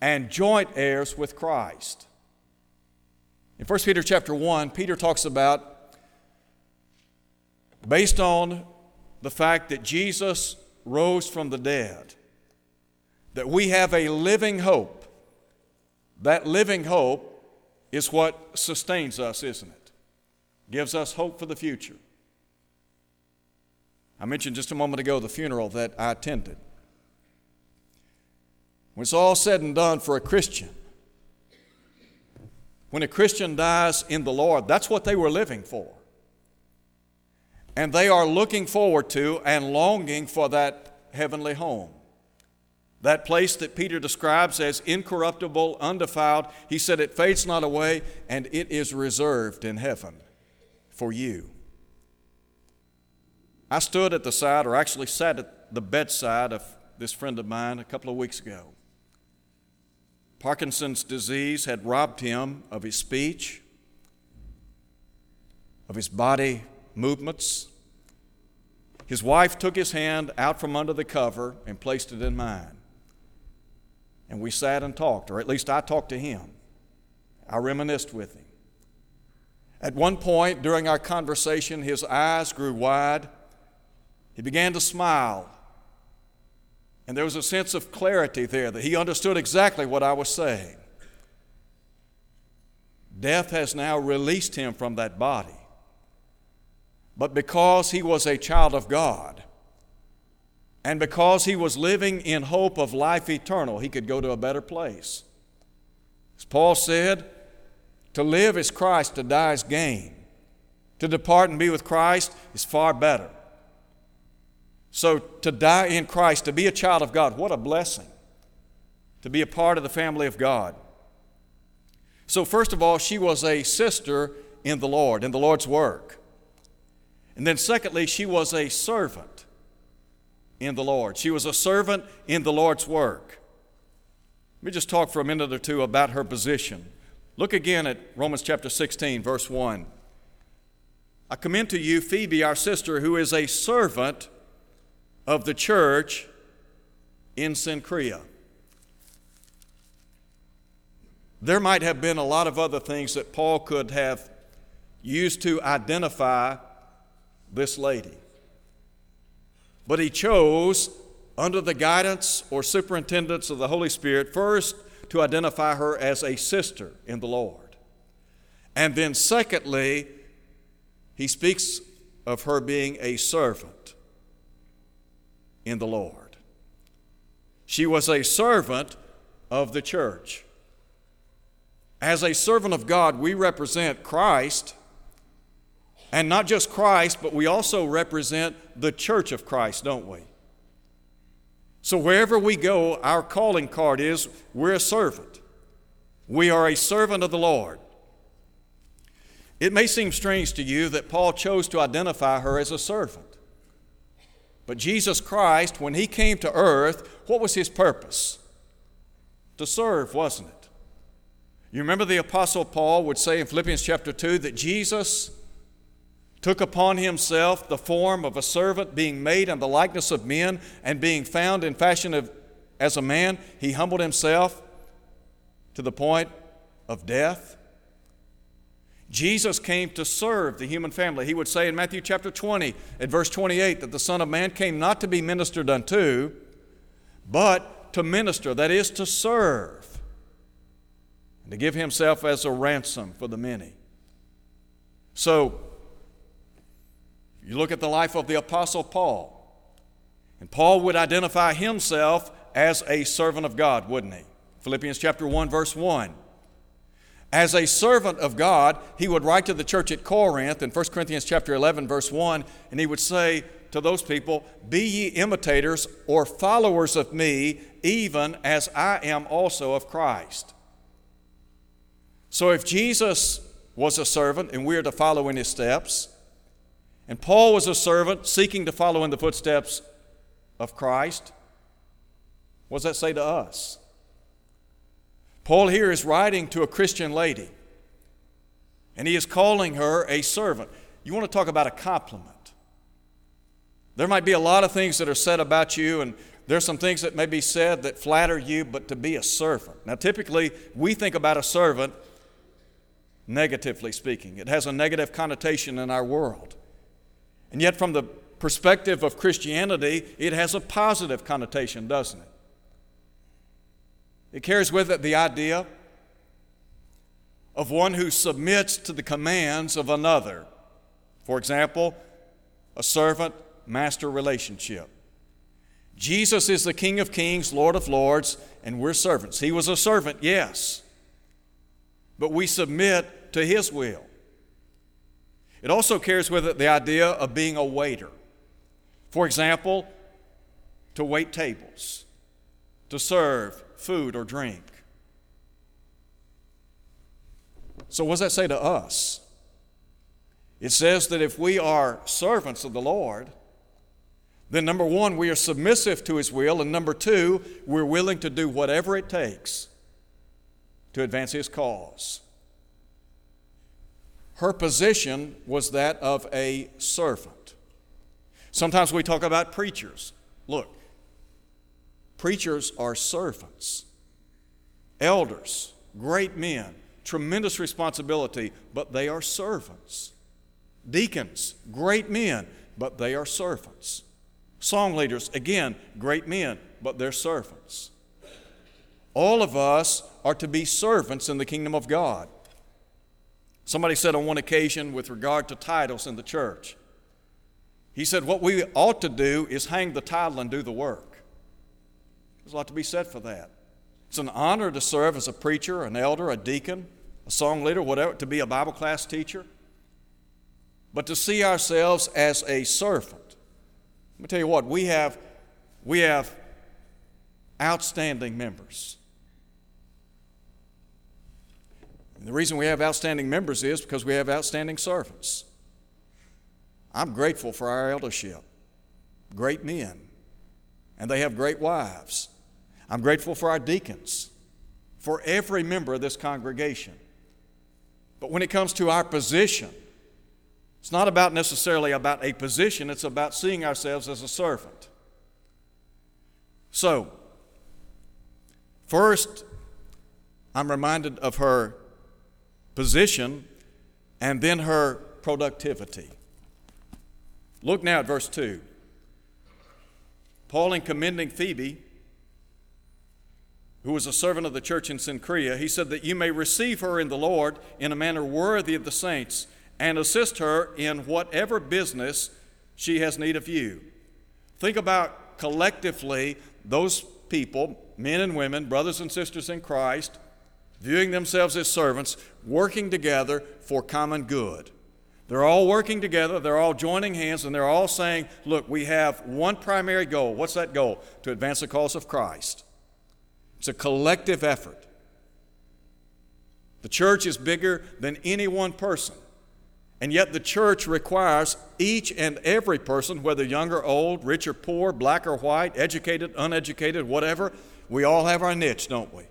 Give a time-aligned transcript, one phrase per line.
[0.00, 2.06] and joint heirs with Christ.
[3.58, 5.96] In 1 Peter chapter 1, Peter talks about
[7.86, 8.64] based on
[9.22, 12.14] the fact that Jesus rose from the dead,
[13.34, 14.98] that we have a living hope
[16.22, 17.34] That living hope
[17.92, 19.92] is what sustains us, isn't it?
[20.70, 21.96] Gives us hope for the future.
[24.20, 26.56] I mentioned just a moment ago the funeral that I attended.
[28.98, 30.70] When it's all said and done for a Christian,
[32.90, 35.86] when a Christian dies in the Lord, that's what they were living for.
[37.76, 41.90] And they are looking forward to and longing for that heavenly home.
[43.00, 48.48] That place that Peter describes as incorruptible, undefiled, he said it fades not away and
[48.50, 50.16] it is reserved in heaven
[50.90, 51.50] for you.
[53.70, 56.64] I stood at the side, or actually sat at the bedside of
[56.98, 58.74] this friend of mine a couple of weeks ago.
[60.38, 63.60] Parkinson's disease had robbed him of his speech,
[65.88, 66.62] of his body
[66.94, 67.68] movements.
[69.06, 72.76] His wife took his hand out from under the cover and placed it in mine.
[74.28, 76.50] And we sat and talked, or at least I talked to him.
[77.48, 78.44] I reminisced with him.
[79.80, 83.28] At one point during our conversation, his eyes grew wide.
[84.34, 85.48] He began to smile.
[87.08, 90.28] And there was a sense of clarity there that he understood exactly what I was
[90.28, 90.76] saying.
[93.18, 95.56] Death has now released him from that body.
[97.16, 99.42] But because he was a child of God,
[100.84, 104.36] and because he was living in hope of life eternal, he could go to a
[104.36, 105.24] better place.
[106.36, 107.24] As Paul said,
[108.12, 110.14] to live is Christ, to die is gain.
[110.98, 113.30] To depart and be with Christ is far better.
[114.98, 118.08] So, to die in Christ, to be a child of God, what a blessing.
[119.22, 120.74] To be a part of the family of God.
[122.26, 124.32] So, first of all, she was a sister
[124.64, 126.20] in the Lord, in the Lord's work.
[127.36, 129.44] And then, secondly, she was a servant
[130.58, 131.16] in the Lord.
[131.16, 133.40] She was a servant in the Lord's work.
[134.60, 136.86] Let me just talk for a minute or two about her position.
[137.36, 139.86] Look again at Romans chapter 16, verse 1.
[141.30, 144.28] I commend to you Phoebe, our sister, who is a servant
[145.28, 146.26] of the church
[147.36, 148.22] in Cenchrea.
[151.42, 154.30] There might have been a lot of other things that Paul could have
[155.02, 156.56] used to identify
[157.52, 158.16] this lady.
[159.86, 160.88] But he chose,
[161.36, 164.76] under the guidance or superintendence of the Holy Spirit, first
[165.10, 167.76] to identify her as a sister in the Lord.
[168.74, 170.08] And then, secondly,
[171.16, 171.82] he speaks
[172.24, 173.77] of her being a servant
[175.68, 176.36] in the Lord.
[177.66, 178.96] She was a servant
[179.50, 180.44] of the church.
[182.00, 184.74] As a servant of God, we represent Christ,
[186.12, 190.20] and not just Christ, but we also represent the church of Christ, don't we?
[191.82, 195.40] So wherever we go, our calling card is we're a servant.
[196.26, 197.80] We are a servant of the Lord.
[199.60, 203.27] It may seem strange to you that Paul chose to identify her as a servant.
[204.68, 208.38] But Jesus Christ, when He came to earth, what was His purpose?
[209.56, 210.68] To serve, wasn't it?
[211.72, 215.30] You remember the Apostle Paul would say in Philippians chapter 2 that Jesus
[216.42, 220.60] took upon himself the form of a servant, being made in the likeness of men,
[220.84, 222.30] and being found in fashion of,
[222.78, 224.62] as a man, he humbled himself
[225.72, 226.28] to the point
[226.88, 227.56] of death.
[229.10, 231.24] Jesus came to serve the human family.
[231.24, 234.50] He would say in Matthew chapter 20, at verse 28, that the Son of Man
[234.50, 236.32] came not to be ministered unto,
[237.30, 239.98] but to minister, that is, to serve,
[241.44, 243.72] and to give himself as a ransom for the many.
[245.14, 245.58] So,
[247.42, 249.34] you look at the life of the Apostle Paul,
[250.38, 254.24] and Paul would identify himself as a servant of God, wouldn't he?
[254.60, 256.12] Philippians chapter 1, verse 1.
[257.32, 260.84] As a servant of God, he would write to the church at Corinth in 1
[260.86, 265.86] Corinthians chapter 11 verse 1 and he would say to those people, "Be ye imitators
[266.06, 270.54] or followers of me, even as I am also of Christ."
[272.30, 273.40] So if Jesus
[273.76, 276.08] was a servant and we are to follow in his steps,
[277.06, 279.82] and Paul was a servant seeking to follow in the footsteps
[280.58, 281.32] of Christ,
[282.68, 283.78] what does that say to us?
[285.48, 287.48] Paul here is writing to a Christian lady,
[288.98, 290.68] and he is calling her a servant.
[291.04, 292.52] You want to talk about a compliment.
[293.96, 296.12] There might be a lot of things that are said about you, and
[296.48, 299.86] there's some things that may be said that flatter you, but to be a servant.
[299.86, 301.94] Now, typically, we think about a servant
[303.26, 306.56] negatively speaking, it has a negative connotation in our world.
[307.50, 312.28] And yet, from the perspective of Christianity, it has a positive connotation, doesn't it?
[314.32, 315.66] It carries with it the idea
[317.54, 320.46] of one who submits to the commands of another.
[321.24, 321.94] For example,
[322.76, 323.34] a servant
[323.66, 324.88] master relationship.
[325.96, 329.40] Jesus is the King of Kings, Lord of Lords, and we're servants.
[329.40, 330.82] He was a servant, yes,
[332.18, 334.04] but we submit to His will.
[335.60, 338.10] It also carries with it the idea of being a waiter.
[339.10, 339.88] For example,
[340.94, 342.04] to wait tables,
[342.90, 344.62] to serve food or drink.
[347.88, 349.20] So, what does that say to us?
[350.60, 353.30] It says that if we are servants of the Lord,
[354.50, 358.30] then number one, we are submissive to His will, and number two, we're willing to
[358.30, 359.68] do whatever it takes
[360.92, 362.20] to advance His cause.
[364.36, 367.54] Her position was that of a servant.
[368.50, 370.12] Sometimes we talk about preachers.
[370.46, 370.74] Look,
[372.18, 373.86] preachers are servants,
[375.00, 380.12] elders, great men, tremendous responsibility, but they are servants.
[380.88, 382.46] Deacons, great men,
[382.76, 384.02] but they are servants.
[384.60, 387.90] Song leaders, again, great men, but they're servants.
[389.14, 392.28] All of us are to be servants in the kingdom of God.
[393.64, 396.76] Somebody said on one occasion with regard to titles in the church,
[397.92, 401.17] he said, What we ought to do is hang the title and do the work.
[402.48, 403.50] There's a lot to be said for that.
[404.08, 406.86] It's an honor to serve as a preacher, an elder, a deacon,
[407.26, 409.44] a song leader, whatever, to be a Bible class teacher,
[410.94, 413.28] but to see ourselves as a servant
[414.18, 415.16] let me tell you what, we have,
[415.84, 416.34] we have
[417.62, 418.96] outstanding members.
[422.16, 425.44] And the reason we have outstanding members is because we have outstanding servants.
[426.92, 428.42] I'm grateful for our eldership,
[429.36, 430.00] great men,
[430.98, 432.28] and they have great wives.
[432.88, 434.30] I'm grateful for our deacons,
[434.98, 436.94] for every member of this congregation.
[438.20, 439.70] But when it comes to our position,
[440.80, 444.88] it's not about necessarily about a position, it's about seeing ourselves as a servant.
[446.70, 447.10] So,
[448.86, 449.44] first,
[450.54, 451.74] I'm reminded of her
[452.74, 453.46] position
[454.20, 456.10] and then her productivity.
[457.62, 458.60] Look now at verse 2.
[460.48, 461.82] Paul, in commending Phoebe,
[463.84, 466.80] who was a servant of the church in Cenchrea, he said that you may receive
[466.80, 469.46] her in the Lord in a manner worthy of the saints
[469.78, 472.30] and assist her in whatever business
[472.74, 473.80] she has need of you.
[474.58, 480.18] Think about collectively those people, men and women, brothers and sisters in Christ,
[480.80, 484.70] viewing themselves as servants, working together for common good.
[485.28, 489.20] They're all working together, they're all joining hands, and they're all saying, Look, we have
[489.26, 490.34] one primary goal.
[490.34, 491.02] What's that goal?
[491.22, 492.64] To advance the cause of Christ.
[493.58, 494.86] It's a collective effort.
[496.82, 499.16] The church is bigger than any one person.
[500.00, 504.54] And yet, the church requires each and every person, whether young or old, rich or
[504.54, 507.52] poor, black or white, educated, uneducated, whatever,
[507.88, 509.24] we all have our niche, don't we?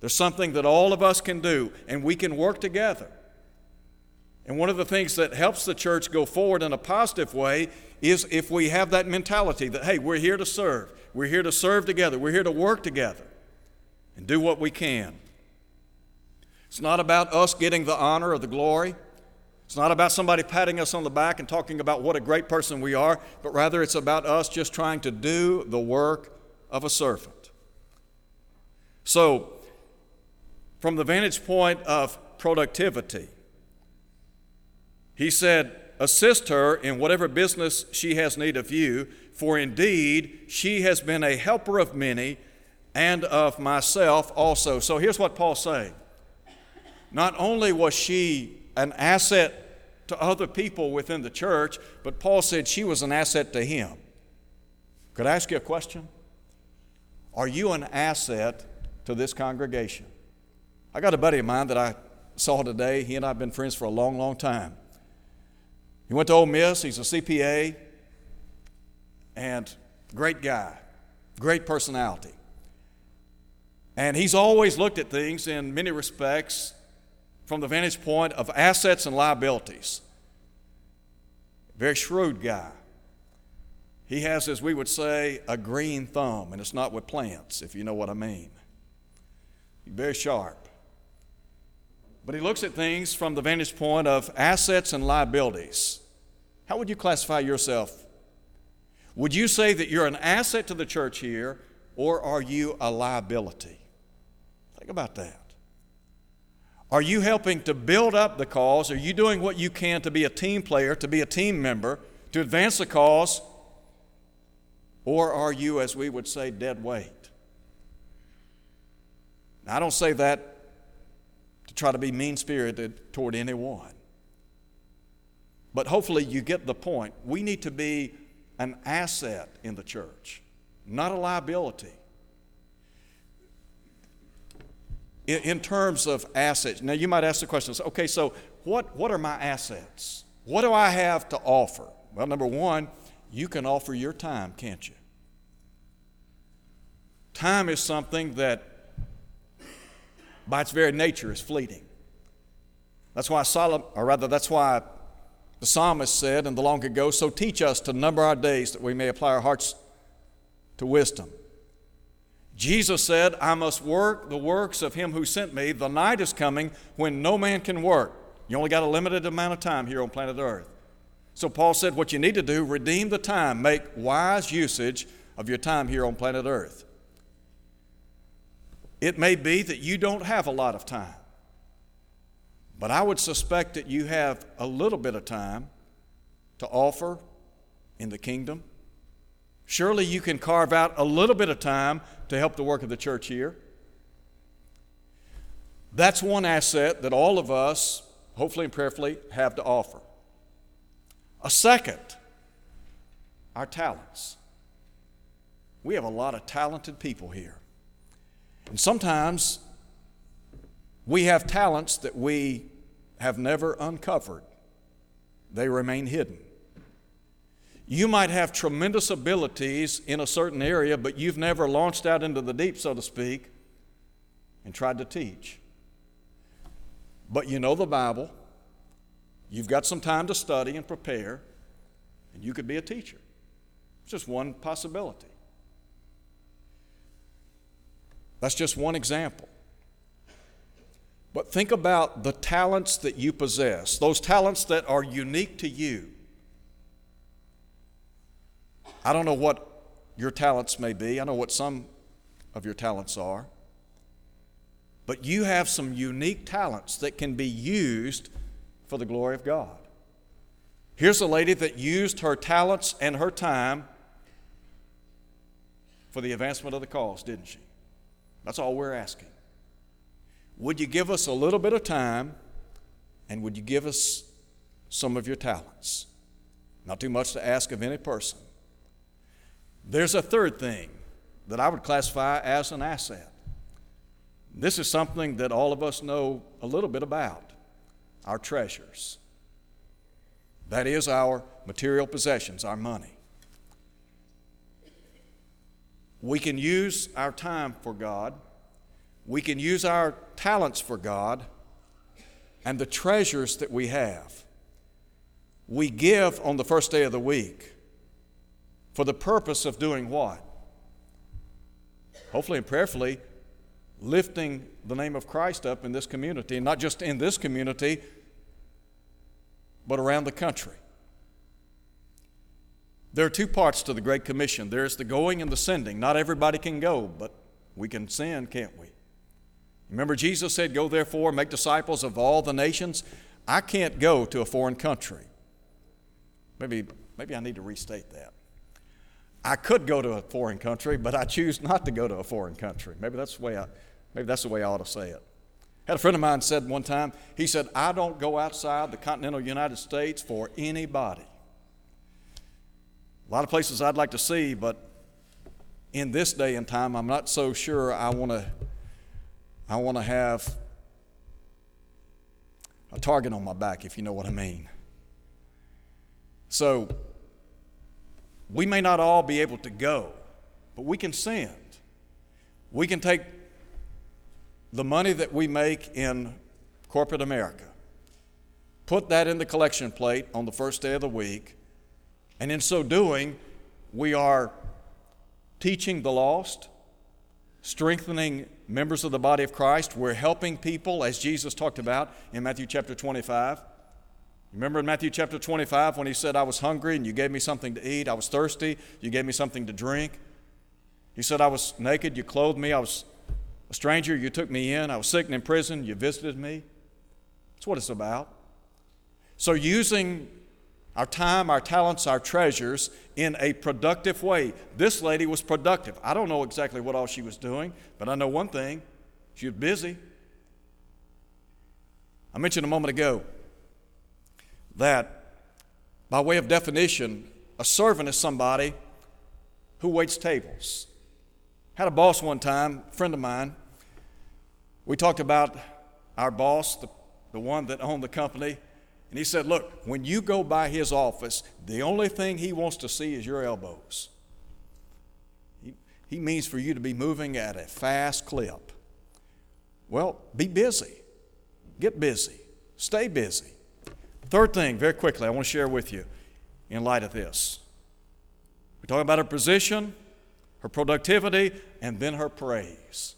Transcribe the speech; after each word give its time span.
There's 0.00 0.14
something 0.14 0.52
that 0.52 0.66
all 0.66 0.92
of 0.92 1.02
us 1.02 1.22
can 1.22 1.40
do, 1.40 1.72
and 1.88 2.02
we 2.02 2.16
can 2.16 2.36
work 2.36 2.60
together. 2.60 3.10
And 4.44 4.58
one 4.58 4.68
of 4.68 4.76
the 4.76 4.84
things 4.84 5.16
that 5.16 5.32
helps 5.32 5.64
the 5.64 5.74
church 5.74 6.10
go 6.10 6.26
forward 6.26 6.62
in 6.62 6.72
a 6.72 6.78
positive 6.78 7.32
way 7.32 7.68
is 8.02 8.26
if 8.30 8.50
we 8.50 8.68
have 8.70 8.90
that 8.90 9.06
mentality 9.06 9.68
that, 9.68 9.84
hey, 9.84 9.98
we're 9.98 10.16
here 10.16 10.36
to 10.36 10.44
serve. 10.44 10.90
We're 11.14 11.26
here 11.26 11.42
to 11.42 11.52
serve 11.52 11.84
together. 11.84 12.18
We're 12.18 12.32
here 12.32 12.42
to 12.42 12.50
work 12.50 12.82
together 12.82 13.26
and 14.16 14.26
do 14.26 14.40
what 14.40 14.58
we 14.58 14.70
can. 14.70 15.18
It's 16.66 16.80
not 16.80 17.00
about 17.00 17.32
us 17.34 17.54
getting 17.54 17.84
the 17.84 17.94
honor 17.94 18.30
or 18.30 18.38
the 18.38 18.46
glory. 18.46 18.94
It's 19.66 19.76
not 19.76 19.90
about 19.90 20.12
somebody 20.12 20.42
patting 20.42 20.80
us 20.80 20.94
on 20.94 21.04
the 21.04 21.10
back 21.10 21.38
and 21.38 21.48
talking 21.48 21.80
about 21.80 22.02
what 22.02 22.16
a 22.16 22.20
great 22.20 22.48
person 22.48 22.80
we 22.80 22.94
are, 22.94 23.20
but 23.42 23.52
rather 23.54 23.82
it's 23.82 23.94
about 23.94 24.26
us 24.26 24.48
just 24.48 24.72
trying 24.72 25.00
to 25.00 25.10
do 25.10 25.64
the 25.64 25.78
work 25.78 26.38
of 26.70 26.84
a 26.84 26.90
servant. 26.90 27.50
So, 29.04 29.54
from 30.80 30.96
the 30.96 31.04
vantage 31.04 31.44
point 31.44 31.80
of 31.82 32.18
productivity, 32.38 33.28
he 35.14 35.30
said, 35.30 35.81
Assist 35.98 36.48
her 36.48 36.74
in 36.74 36.98
whatever 36.98 37.28
business 37.28 37.84
she 37.92 38.16
has 38.16 38.36
need 38.36 38.56
of 38.56 38.70
you, 38.70 39.08
for 39.32 39.58
indeed 39.58 40.40
she 40.48 40.82
has 40.82 41.00
been 41.00 41.22
a 41.22 41.36
helper 41.36 41.78
of 41.78 41.94
many 41.94 42.38
and 42.94 43.24
of 43.24 43.58
myself 43.58 44.32
also. 44.34 44.80
So 44.80 44.98
here's 44.98 45.18
what 45.18 45.34
Paul's 45.34 45.62
saying. 45.62 45.94
Not 47.10 47.34
only 47.38 47.72
was 47.72 47.94
she 47.94 48.62
an 48.76 48.92
asset 48.92 50.08
to 50.08 50.20
other 50.20 50.46
people 50.46 50.90
within 50.92 51.22
the 51.22 51.30
church, 51.30 51.78
but 52.02 52.18
Paul 52.18 52.42
said 52.42 52.66
she 52.66 52.84
was 52.84 53.02
an 53.02 53.12
asset 53.12 53.52
to 53.52 53.64
him. 53.64 53.92
Could 55.14 55.26
I 55.26 55.36
ask 55.36 55.50
you 55.50 55.56
a 55.58 55.60
question? 55.60 56.08
Are 57.34 57.48
you 57.48 57.72
an 57.72 57.84
asset 57.84 58.66
to 59.04 59.14
this 59.14 59.32
congregation? 59.32 60.06
I 60.94 61.00
got 61.00 61.14
a 61.14 61.18
buddy 61.18 61.38
of 61.38 61.46
mine 61.46 61.68
that 61.68 61.78
I 61.78 61.94
saw 62.36 62.62
today. 62.62 63.04
He 63.04 63.16
and 63.16 63.24
I 63.24 63.28
have 63.28 63.38
been 63.38 63.50
friends 63.50 63.74
for 63.74 63.84
a 63.84 63.90
long, 63.90 64.18
long 64.18 64.36
time. 64.36 64.76
He 66.12 66.14
went 66.14 66.26
to 66.26 66.34
Ole 66.34 66.44
Miss, 66.44 66.82
he's 66.82 66.98
a 66.98 67.00
CPA, 67.22 67.74
and 69.34 69.74
great 70.14 70.42
guy, 70.42 70.76
great 71.40 71.64
personality. 71.64 72.34
And 73.96 74.14
he's 74.14 74.34
always 74.34 74.76
looked 74.76 74.98
at 74.98 75.08
things 75.08 75.48
in 75.48 75.72
many 75.72 75.90
respects 75.90 76.74
from 77.46 77.62
the 77.62 77.66
vantage 77.66 78.04
point 78.04 78.34
of 78.34 78.50
assets 78.54 79.06
and 79.06 79.16
liabilities. 79.16 80.02
Very 81.78 81.94
shrewd 81.94 82.42
guy. 82.42 82.72
He 84.04 84.20
has, 84.20 84.48
as 84.48 84.60
we 84.60 84.74
would 84.74 84.88
say, 84.88 85.40
a 85.48 85.56
green 85.56 86.06
thumb, 86.06 86.52
and 86.52 86.60
it's 86.60 86.74
not 86.74 86.92
with 86.92 87.06
plants, 87.06 87.62
if 87.62 87.74
you 87.74 87.84
know 87.84 87.94
what 87.94 88.10
I 88.10 88.14
mean. 88.14 88.50
Very 89.86 90.12
sharp. 90.12 90.68
But 92.26 92.34
he 92.34 92.42
looks 92.42 92.62
at 92.62 92.74
things 92.74 93.14
from 93.14 93.34
the 93.34 93.40
vantage 93.40 93.74
point 93.74 94.06
of 94.06 94.30
assets 94.36 94.92
and 94.92 95.06
liabilities. 95.06 96.00
How 96.72 96.78
would 96.78 96.88
you 96.88 96.96
classify 96.96 97.40
yourself? 97.40 98.06
Would 99.14 99.34
you 99.34 99.46
say 99.46 99.74
that 99.74 99.90
you're 99.90 100.06
an 100.06 100.16
asset 100.16 100.66
to 100.68 100.74
the 100.74 100.86
church 100.86 101.18
here, 101.18 101.60
or 101.96 102.22
are 102.22 102.40
you 102.40 102.78
a 102.80 102.90
liability? 102.90 103.78
Think 104.78 104.90
about 104.90 105.14
that. 105.16 105.52
Are 106.90 107.02
you 107.02 107.20
helping 107.20 107.62
to 107.64 107.74
build 107.74 108.14
up 108.14 108.38
the 108.38 108.46
cause? 108.46 108.90
Are 108.90 108.96
you 108.96 109.12
doing 109.12 109.42
what 109.42 109.58
you 109.58 109.68
can 109.68 110.00
to 110.00 110.10
be 110.10 110.24
a 110.24 110.30
team 110.30 110.62
player, 110.62 110.94
to 110.94 111.06
be 111.06 111.20
a 111.20 111.26
team 111.26 111.60
member, 111.60 112.00
to 112.30 112.40
advance 112.40 112.78
the 112.78 112.86
cause? 112.86 113.42
Or 115.04 115.30
are 115.30 115.52
you, 115.52 115.78
as 115.78 115.94
we 115.94 116.08
would 116.08 116.26
say, 116.26 116.50
dead 116.50 116.82
weight? 116.82 117.28
Now, 119.66 119.76
I 119.76 119.78
don't 119.78 119.92
say 119.92 120.14
that 120.14 120.70
to 121.66 121.74
try 121.74 121.92
to 121.92 121.98
be 121.98 122.12
mean 122.12 122.38
spirited 122.38 123.12
toward 123.12 123.34
anyone. 123.34 123.92
But 125.74 125.86
hopefully, 125.86 126.24
you 126.24 126.42
get 126.42 126.66
the 126.66 126.74
point. 126.74 127.14
We 127.24 127.42
need 127.42 127.62
to 127.62 127.70
be 127.70 128.14
an 128.58 128.76
asset 128.84 129.56
in 129.62 129.74
the 129.74 129.82
church, 129.82 130.42
not 130.86 131.12
a 131.12 131.16
liability. 131.16 131.92
In, 135.26 135.60
terms 135.60 136.06
of 136.06 136.26
assets, 136.34 136.82
now 136.82 136.92
you 136.92 137.06
might 137.06 137.22
ask 137.22 137.40
the 137.40 137.46
question 137.46 137.74
okay, 137.86 138.08
so 138.08 138.34
what, 138.64 138.94
what 138.96 139.10
are 139.12 139.18
my 139.18 139.34
assets? 139.34 140.24
What 140.44 140.62
do 140.62 140.72
I 140.72 140.90
have 140.90 141.28
to 141.30 141.36
offer? 141.38 141.86
Well, 142.14 142.26
number 142.26 142.46
one, 142.46 142.88
you 143.30 143.48
can 143.48 143.64
offer 143.64 143.94
your 143.94 144.12
time, 144.12 144.52
can't 144.56 144.86
you? 144.86 144.94
Time 147.34 147.68
is 147.68 147.80
something 147.80 148.34
that, 148.34 148.90
by 150.46 150.60
its 150.60 150.72
very 150.72 150.92
nature, 150.92 151.32
is 151.32 151.40
fleeting. 151.40 151.84
That's 153.14 153.30
why 153.30 153.44
Solomon, 153.44 153.86
or 153.94 154.04
rather, 154.04 154.26
that's 154.26 154.50
why 154.50 154.82
the 155.62 155.66
psalmist 155.66 156.18
said 156.18 156.44
in 156.48 156.56
the 156.56 156.60
long 156.60 156.84
ago, 156.84 157.12
So 157.12 157.30
teach 157.30 157.62
us 157.62 157.78
to 157.82 157.92
number 157.92 158.20
our 158.20 158.34
days 158.34 158.72
that 158.72 158.82
we 158.82 158.94
may 158.94 159.06
apply 159.06 159.30
our 159.30 159.40
hearts 159.40 159.76
to 160.78 160.84
wisdom. 160.84 161.30
Jesus 162.56 163.04
said, 163.04 163.36
I 163.40 163.54
must 163.54 163.80
work 163.80 164.28
the 164.28 164.36
works 164.36 164.82
of 164.82 164.94
him 164.94 165.12
who 165.12 165.24
sent 165.24 165.54
me. 165.54 165.70
The 165.70 165.86
night 165.86 166.20
is 166.20 166.32
coming 166.32 166.72
when 166.96 167.22
no 167.22 167.38
man 167.38 167.60
can 167.60 167.80
work. 167.80 168.12
You 168.48 168.56
only 168.56 168.70
got 168.70 168.82
a 168.82 168.86
limited 168.86 169.24
amount 169.24 169.52
of 169.52 169.60
time 169.60 169.86
here 169.86 170.02
on 170.02 170.10
planet 170.10 170.36
Earth. 170.40 170.68
So 171.34 171.48
Paul 171.48 171.74
said, 171.74 171.94
What 171.94 172.12
you 172.12 172.18
need 172.18 172.34
to 172.34 172.42
do, 172.42 172.64
redeem 172.64 173.08
the 173.08 173.18
time, 173.18 173.62
make 173.62 173.82
wise 173.94 174.50
usage 174.50 175.06
of 175.38 175.48
your 175.48 175.58
time 175.58 175.86
here 175.86 176.04
on 176.04 176.16
planet 176.16 176.44
Earth. 176.44 176.84
It 179.00 179.16
may 179.16 179.36
be 179.36 179.62
that 179.62 179.78
you 179.78 179.96
don't 179.96 180.24
have 180.24 180.48
a 180.48 180.52
lot 180.52 180.74
of 180.74 180.84
time, 180.84 181.14
but 182.82 182.90
I 182.90 183.00
would 183.00 183.20
suspect 183.20 183.74
that 183.74 183.86
you 183.86 184.06
have 184.06 184.44
a 184.58 184.66
little 184.66 184.98
bit 184.98 185.14
of 185.14 185.24
time 185.24 185.70
to 186.58 186.66
offer 186.66 187.20
in 188.00 188.08
the 188.08 188.18
kingdom. 188.18 188.64
Surely 189.66 190.04
you 190.04 190.20
can 190.20 190.36
carve 190.36 190.72
out 190.72 190.94
a 190.96 191.04
little 191.04 191.36
bit 191.36 191.48
of 191.48 191.60
time 191.60 192.00
to 192.26 192.36
help 192.36 192.56
the 192.56 192.64
work 192.64 192.82
of 192.82 192.88
the 192.88 192.96
church 192.96 193.28
here. 193.28 193.54
That's 195.94 196.24
one 196.24 196.44
asset 196.44 197.02
that 197.02 197.12
all 197.12 197.38
of 197.38 197.52
us, 197.52 198.02
hopefully 198.34 198.64
and 198.64 198.72
prayerfully, 198.72 199.18
have 199.30 199.54
to 199.54 199.62
offer. 199.62 200.00
A 201.40 201.50
second, 201.50 202.00
our 203.54 203.64
talents. 203.64 204.38
We 205.84 205.94
have 205.94 206.02
a 206.02 206.08
lot 206.08 206.34
of 206.34 206.46
talented 206.46 206.98
people 206.98 207.28
here. 207.28 207.58
And 208.68 208.80
sometimes 208.80 209.60
we 211.06 211.24
have 211.24 211.46
talents 211.46 211.98
that 211.98 212.16
we 212.16 212.70
have 213.22 213.38
never 213.38 213.76
uncovered, 213.78 214.42
they 215.52 215.68
remain 215.68 216.06
hidden. 216.06 216.38
You 217.86 218.08
might 218.08 218.30
have 218.30 218.52
tremendous 218.52 219.10
abilities 219.10 220.00
in 220.06 220.20
a 220.20 220.26
certain 220.26 220.60
area, 220.60 220.98
but 220.98 221.18
you've 221.18 221.38
never 221.38 221.68
launched 221.68 222.04
out 222.04 222.22
into 222.22 222.40
the 222.40 222.52
deep, 222.52 222.76
so 222.76 222.94
to 222.94 223.02
speak, 223.02 223.50
and 224.64 224.74
tried 224.74 224.98
to 224.98 225.04
teach. 225.04 225.60
But 227.30 227.48
you 227.48 227.60
know 227.60 227.74
the 227.74 227.86
Bible, 227.86 228.28
you've 229.50 229.68
got 229.68 229.86
some 229.86 230.00
time 230.00 230.26
to 230.26 230.34
study 230.34 230.76
and 230.76 230.86
prepare, 230.86 231.42
and 232.34 232.42
you 232.42 232.52
could 232.52 232.66
be 232.66 232.76
a 232.76 232.82
teacher. 232.82 233.18
It's 234.02 234.10
just 234.10 234.26
one 234.26 234.52
possibility. 234.54 235.28
That's 238.40 238.56
just 238.56 238.76
one 238.76 238.96
example. 238.96 239.48
But 241.34 241.50
think 241.50 241.72
about 241.72 242.24
the 242.24 242.32
talents 242.32 242.98
that 242.98 243.16
you 243.16 243.32
possess, 243.32 243.98
those 243.98 244.20
talents 244.20 244.64
that 244.64 244.88
are 244.88 245.02
unique 245.02 245.58
to 245.58 245.68
you. 245.68 246.10
I 249.04 249.12
don't 249.12 249.24
know 249.24 249.32
what 249.34 249.68
your 250.16 250.30
talents 250.30 250.78
may 250.78 250.92
be, 250.92 251.20
I 251.20 251.24
know 251.24 251.34
what 251.34 251.50
some 251.50 251.86
of 252.54 252.64
your 252.64 252.74
talents 252.74 253.16
are. 253.16 253.46
But 255.06 255.24
you 255.24 255.44
have 255.44 255.68
some 255.68 255.92
unique 255.94 256.46
talents 256.46 256.96
that 256.98 257.18
can 257.18 257.34
be 257.34 257.46
used 257.46 258.28
for 258.86 258.98
the 258.98 259.06
glory 259.06 259.34
of 259.34 259.44
God. 259.44 259.76
Here's 260.94 261.20
a 261.20 261.26
lady 261.26 261.54
that 261.54 261.78
used 261.78 262.20
her 262.20 262.36
talents 262.36 262.94
and 263.00 263.16
her 263.16 263.30
time 263.30 263.88
for 266.10 266.20
the 266.20 266.32
advancement 266.32 266.74
of 266.74 266.82
the 266.82 266.86
cause, 266.86 267.22
didn't 267.22 267.46
she? 267.46 267.58
That's 268.44 268.58
all 268.58 268.74
we're 268.74 268.92
asking. 268.92 269.28
Would 270.58 270.80
you 270.80 270.86
give 270.86 271.10
us 271.10 271.26
a 271.26 271.32
little 271.32 271.58
bit 271.58 271.72
of 271.72 271.82
time 271.82 272.34
and 273.28 273.42
would 273.42 273.56
you 273.56 273.62
give 273.62 273.86
us 273.86 274.24
some 274.88 275.16
of 275.16 275.26
your 275.26 275.36
talents? 275.36 276.06
Not 276.84 277.00
too 277.00 277.10
much 277.10 277.32
to 277.32 277.44
ask 277.44 277.72
of 277.72 277.82
any 277.82 277.96
person. 277.96 278.38
There's 279.84 280.14
a 280.14 280.22
third 280.22 280.58
thing 280.58 280.90
that 281.48 281.60
I 281.60 281.68
would 281.68 281.82
classify 281.82 282.38
as 282.40 282.72
an 282.72 282.82
asset. 282.82 283.32
This 284.54 284.78
is 284.78 284.88
something 284.88 285.36
that 285.38 285.50
all 285.50 285.72
of 285.72 285.82
us 285.82 286.02
know 286.02 286.42
a 286.60 286.66
little 286.66 286.90
bit 286.90 287.02
about 287.02 287.52
our 288.24 288.38
treasures. 288.38 289.18
That 290.68 290.86
is 290.86 291.08
our 291.08 291.42
material 291.66 292.06
possessions, 292.06 292.64
our 292.64 292.76
money. 292.76 293.12
We 296.20 296.38
can 296.38 296.56
use 296.56 297.08
our 297.16 297.32
time 297.32 297.74
for 297.82 297.92
God, 297.92 298.34
we 299.26 299.40
can 299.40 299.58
use 299.58 299.84
our 299.84 300.14
talents 300.36 300.80
for 300.80 300.96
God, 300.96 301.44
and 302.64 302.78
the 302.78 302.86
treasures 302.86 303.56
that 303.56 303.70
we 303.70 303.88
have. 303.88 304.44
We 305.68 305.90
give 305.90 306.40
on 306.44 306.56
the 306.56 306.64
first 306.64 306.90
day 306.90 307.02
of 307.02 307.12
the 307.12 307.20
week 307.20 307.72
for 308.94 309.04
the 309.04 309.14
purpose 309.14 309.64
of 309.64 309.78
doing 309.78 310.08
what? 310.08 310.44
Hopefully 312.30 312.58
and 312.58 312.66
prayerfully, 312.66 313.18
lifting 314.00 314.66
the 314.84 314.94
name 314.94 315.16
of 315.16 315.26
Christ 315.26 315.64
up 315.66 315.84
in 315.84 315.92
this 315.92 316.06
community, 316.06 316.56
and 316.56 316.64
not 316.64 316.78
just 316.78 317.02
in 317.02 317.18
this 317.18 317.38
community, 317.38 318.00
but 319.86 319.98
around 319.98 320.24
the 320.24 320.32
country. 320.32 320.74
There 323.14 323.26
are 323.26 323.30
two 323.30 323.46
parts 323.46 323.82
to 323.84 323.92
the 323.92 324.00
Great 324.00 324.24
Commission 324.24 324.70
there's 324.70 324.96
the 324.96 325.04
going 325.04 325.42
and 325.42 325.50
the 325.50 325.56
sending. 325.56 326.00
Not 326.00 326.16
everybody 326.16 326.58
can 326.58 326.80
go, 326.80 327.06
but 327.06 327.34
we 327.76 327.88
can 327.88 328.08
send, 328.08 328.50
can't 328.50 328.76
we? 328.78 328.86
Remember, 329.92 330.16
Jesus 330.16 330.54
said, 330.54 330.72
Go 330.72 330.88
therefore, 330.88 331.32
make 331.32 331.50
disciples 331.50 332.02
of 332.02 332.16
all 332.16 332.40
the 332.40 332.54
nations. 332.54 333.04
I 333.46 333.60
can't 333.60 333.98
go 333.98 334.24
to 334.24 334.40
a 334.40 334.44
foreign 334.44 334.74
country. 334.74 335.26
Maybe, 336.58 336.84
maybe 337.18 337.36
I 337.36 337.40
need 337.40 337.56
to 337.56 337.62
restate 337.62 338.08
that. 338.10 338.32
I 339.44 339.56
could 339.56 339.86
go 339.86 340.00
to 340.00 340.12
a 340.12 340.22
foreign 340.22 340.58
country, 340.58 340.96
but 340.96 341.14
I 341.14 341.24
choose 341.24 341.60
not 341.60 341.84
to 341.84 341.90
go 341.90 342.08
to 342.08 342.14
a 342.16 342.24
foreign 342.24 342.54
country. 342.54 342.94
Maybe 342.98 343.16
that's 343.16 343.36
the 343.36 343.42
way 343.42 343.58
I, 343.58 343.66
maybe 344.14 344.26
that's 344.26 344.42
the 344.42 344.48
way 344.48 344.62
I 344.62 344.66
ought 344.66 344.84
to 344.84 344.90
say 344.90 345.10
it. 345.10 345.22
Had 345.84 345.96
a 345.96 345.98
friend 345.98 346.14
of 346.14 346.20
mine 346.20 346.40
said 346.40 346.66
one 346.68 346.84
time, 346.84 347.12
he 347.36 347.46
said, 347.46 347.68
I 347.74 347.92
don't 347.92 348.18
go 348.18 348.38
outside 348.38 348.92
the 348.92 348.96
continental 348.96 349.40
United 349.40 349.76
States 349.76 350.22
for 350.22 350.50
anybody. 350.56 351.26
A 353.28 353.32
lot 353.32 353.44
of 353.44 353.50
places 353.50 353.82
I'd 353.82 353.96
like 353.96 354.12
to 354.12 354.18
see, 354.18 354.54
but 354.54 354.88
in 355.92 356.12
this 356.12 356.32
day 356.32 356.54
and 356.54 356.66
time, 356.66 356.96
I'm 356.96 357.06
not 357.06 357.28
so 357.28 357.52
sure 357.52 357.92
I 357.92 358.08
want 358.08 358.30
to. 358.30 358.46
I 359.72 359.76
want 359.76 359.96
to 359.96 360.02
have 360.02 360.54
a 362.92 363.00
target 363.00 363.32
on 363.32 363.42
my 363.42 363.54
back, 363.54 363.86
if 363.86 363.96
you 363.96 364.04
know 364.04 364.12
what 364.12 364.26
I 364.26 364.30
mean. 364.30 364.68
So, 366.50 366.94
we 368.50 368.66
may 368.66 368.82
not 368.82 369.00
all 369.00 369.22
be 369.22 369.40
able 369.40 369.56
to 369.58 369.70
go, 369.70 370.12
but 370.76 370.84
we 370.84 370.98
can 370.98 371.14
send. 371.14 371.56
We 372.70 372.86
can 372.86 373.00
take 373.00 373.22
the 374.74 374.84
money 374.84 375.14
that 375.14 375.32
we 375.32 375.48
make 375.48 375.90
in 375.94 376.34
corporate 376.90 377.22
America, 377.22 377.64
put 378.84 379.08
that 379.08 379.26
in 379.26 379.38
the 379.38 379.46
collection 379.46 379.90
plate 379.90 380.26
on 380.34 380.44
the 380.44 380.52
first 380.52 380.82
day 380.82 380.92
of 380.92 381.00
the 381.00 381.08
week, 381.08 381.56
and 382.38 382.52
in 382.52 382.60
so 382.60 382.82
doing, 382.82 383.38
we 383.94 384.12
are 384.12 384.50
teaching 385.60 386.02
the 386.02 386.12
lost, 386.12 386.68
strengthening 387.62 388.50
members 388.72 389.04
of 389.04 389.12
the 389.12 389.18
body 389.18 389.44
of 389.44 389.52
Christ. 389.52 389.96
We're 389.96 390.14
helping 390.14 390.56
people, 390.56 391.04
as 391.04 391.18
Jesus 391.18 391.54
talked 391.54 391.78
about 391.78 392.12
in 392.32 392.42
Matthew 392.42 392.66
chapter 392.66 392.94
25. 392.94 393.60
Remember 394.52 394.80
in 394.80 394.86
Matthew 394.86 395.10
chapter 395.10 395.38
25 395.38 395.96
when 395.96 396.06
he 396.06 396.12
said, 396.12 396.36
I 396.36 396.42
was 396.42 396.60
hungry 396.60 396.96
and 396.96 397.06
you 397.06 397.12
gave 397.12 397.30
me 397.30 397.38
something 397.38 397.74
to 397.74 397.86
eat, 397.86 398.08
I 398.08 398.14
was 398.14 398.28
thirsty, 398.28 398.76
you 399.00 399.10
gave 399.10 399.24
me 399.24 399.32
something 399.32 399.66
to 399.66 399.72
drink. 399.72 400.18
He 401.14 401.22
said, 401.22 401.40
I 401.40 401.46
was 401.46 401.74
naked, 401.78 402.16
you 402.16 402.24
clothed 402.24 402.58
me, 402.58 402.72
I 402.72 402.78
was 402.78 403.04
a 403.70 403.74
stranger, 403.74 404.16
you 404.16 404.30
took 404.30 404.50
me 404.50 404.74
in, 404.74 404.90
I 404.90 404.96
was 404.96 405.06
sick 405.06 405.26
and 405.26 405.34
in 405.34 405.42
prison, 405.42 405.84
you 405.84 405.94
visited 405.94 406.38
me. 406.38 406.62
That's 407.54 407.66
what 407.66 407.78
it's 407.78 407.90
about. 407.90 408.28
So, 409.36 409.52
using 409.52 410.28
our 410.94 411.06
time, 411.06 411.48
our 411.48 411.60
talents, 411.60 412.06
our 412.06 412.20
treasures 412.20 412.90
in 413.16 413.36
a 413.40 413.52
productive 413.54 414.22
way. 414.22 414.52
This 414.76 415.02
lady 415.02 415.26
was 415.26 415.40
productive. 415.40 415.98
I 416.02 416.14
don't 416.14 416.28
know 416.28 416.42
exactly 416.42 416.80
what 416.80 416.94
all 416.94 417.06
she 417.06 417.22
was 417.22 417.36
doing, 417.36 417.72
but 417.98 418.08
I 418.08 418.14
know 418.14 418.28
one 418.28 418.48
thing 418.48 418.82
she 419.34 419.46
was 419.46 419.54
busy. 419.54 419.96
I 422.34 422.38
mentioned 422.38 422.64
a 422.64 422.68
moment 422.68 422.90
ago 422.90 423.22
that, 424.76 425.24
by 426.08 426.20
way 426.20 426.36
of 426.36 426.48
definition, 426.48 427.28
a 427.58 427.64
servant 427.64 428.08
is 428.08 428.16
somebody 428.16 428.74
who 429.78 429.88
waits 429.88 430.16
tables. 430.16 430.86
Had 431.74 431.88
a 431.88 431.90
boss 431.90 432.22
one 432.22 432.38
time, 432.38 432.82
a 432.90 432.94
friend 432.94 433.14
of 433.14 433.20
mine. 433.20 433.54
We 434.84 434.96
talked 434.96 435.20
about 435.20 435.56
our 436.16 436.30
boss, 436.30 436.76
the, 436.76 436.88
the 437.32 437.40
one 437.40 437.66
that 437.66 437.82
owned 437.82 438.02
the 438.02 438.08
company, 438.08 438.58
and 439.12 439.18
he 439.18 439.24
said, 439.24 439.46
Look, 439.46 439.70
when 439.84 440.06
you 440.06 440.22
go 440.22 440.42
by 440.42 440.70
his 440.70 440.90
office, 440.90 441.42
the 441.66 441.82
only 441.82 442.08
thing 442.08 442.38
he 442.38 442.54
wants 442.54 442.78
to 442.78 442.88
see 442.88 443.12
is 443.12 443.26
your 443.26 443.44
elbows. 443.44 444.08
He, 445.62 445.74
he 446.08 446.18
means 446.18 446.46
for 446.46 446.58
you 446.58 446.72
to 446.72 446.80
be 446.80 446.94
moving 446.94 447.36
at 447.36 447.54
a 447.54 447.64
fast 447.64 448.24
clip. 448.24 448.72
Well, 449.90 450.22
be 450.34 450.48
busy. 450.48 450.94
Get 451.78 452.00
busy. 452.00 452.40
Stay 452.78 453.06
busy. 453.06 453.52
Third 454.30 454.54
thing, 454.54 454.78
very 454.78 454.94
quickly, 454.94 455.26
I 455.26 455.30
want 455.30 455.44
to 455.44 455.50
share 455.50 455.68
with 455.68 455.92
you 455.92 456.06
in 456.70 456.82
light 456.82 457.02
of 457.02 457.12
this. 457.12 457.58
We're 458.80 458.86
talking 458.86 459.02
about 459.02 459.18
her 459.18 459.24
position, 459.24 459.92
her 460.60 460.70
productivity, 460.70 461.52
and 461.82 462.00
then 462.00 462.14
her 462.14 462.30
praise. 462.30 463.16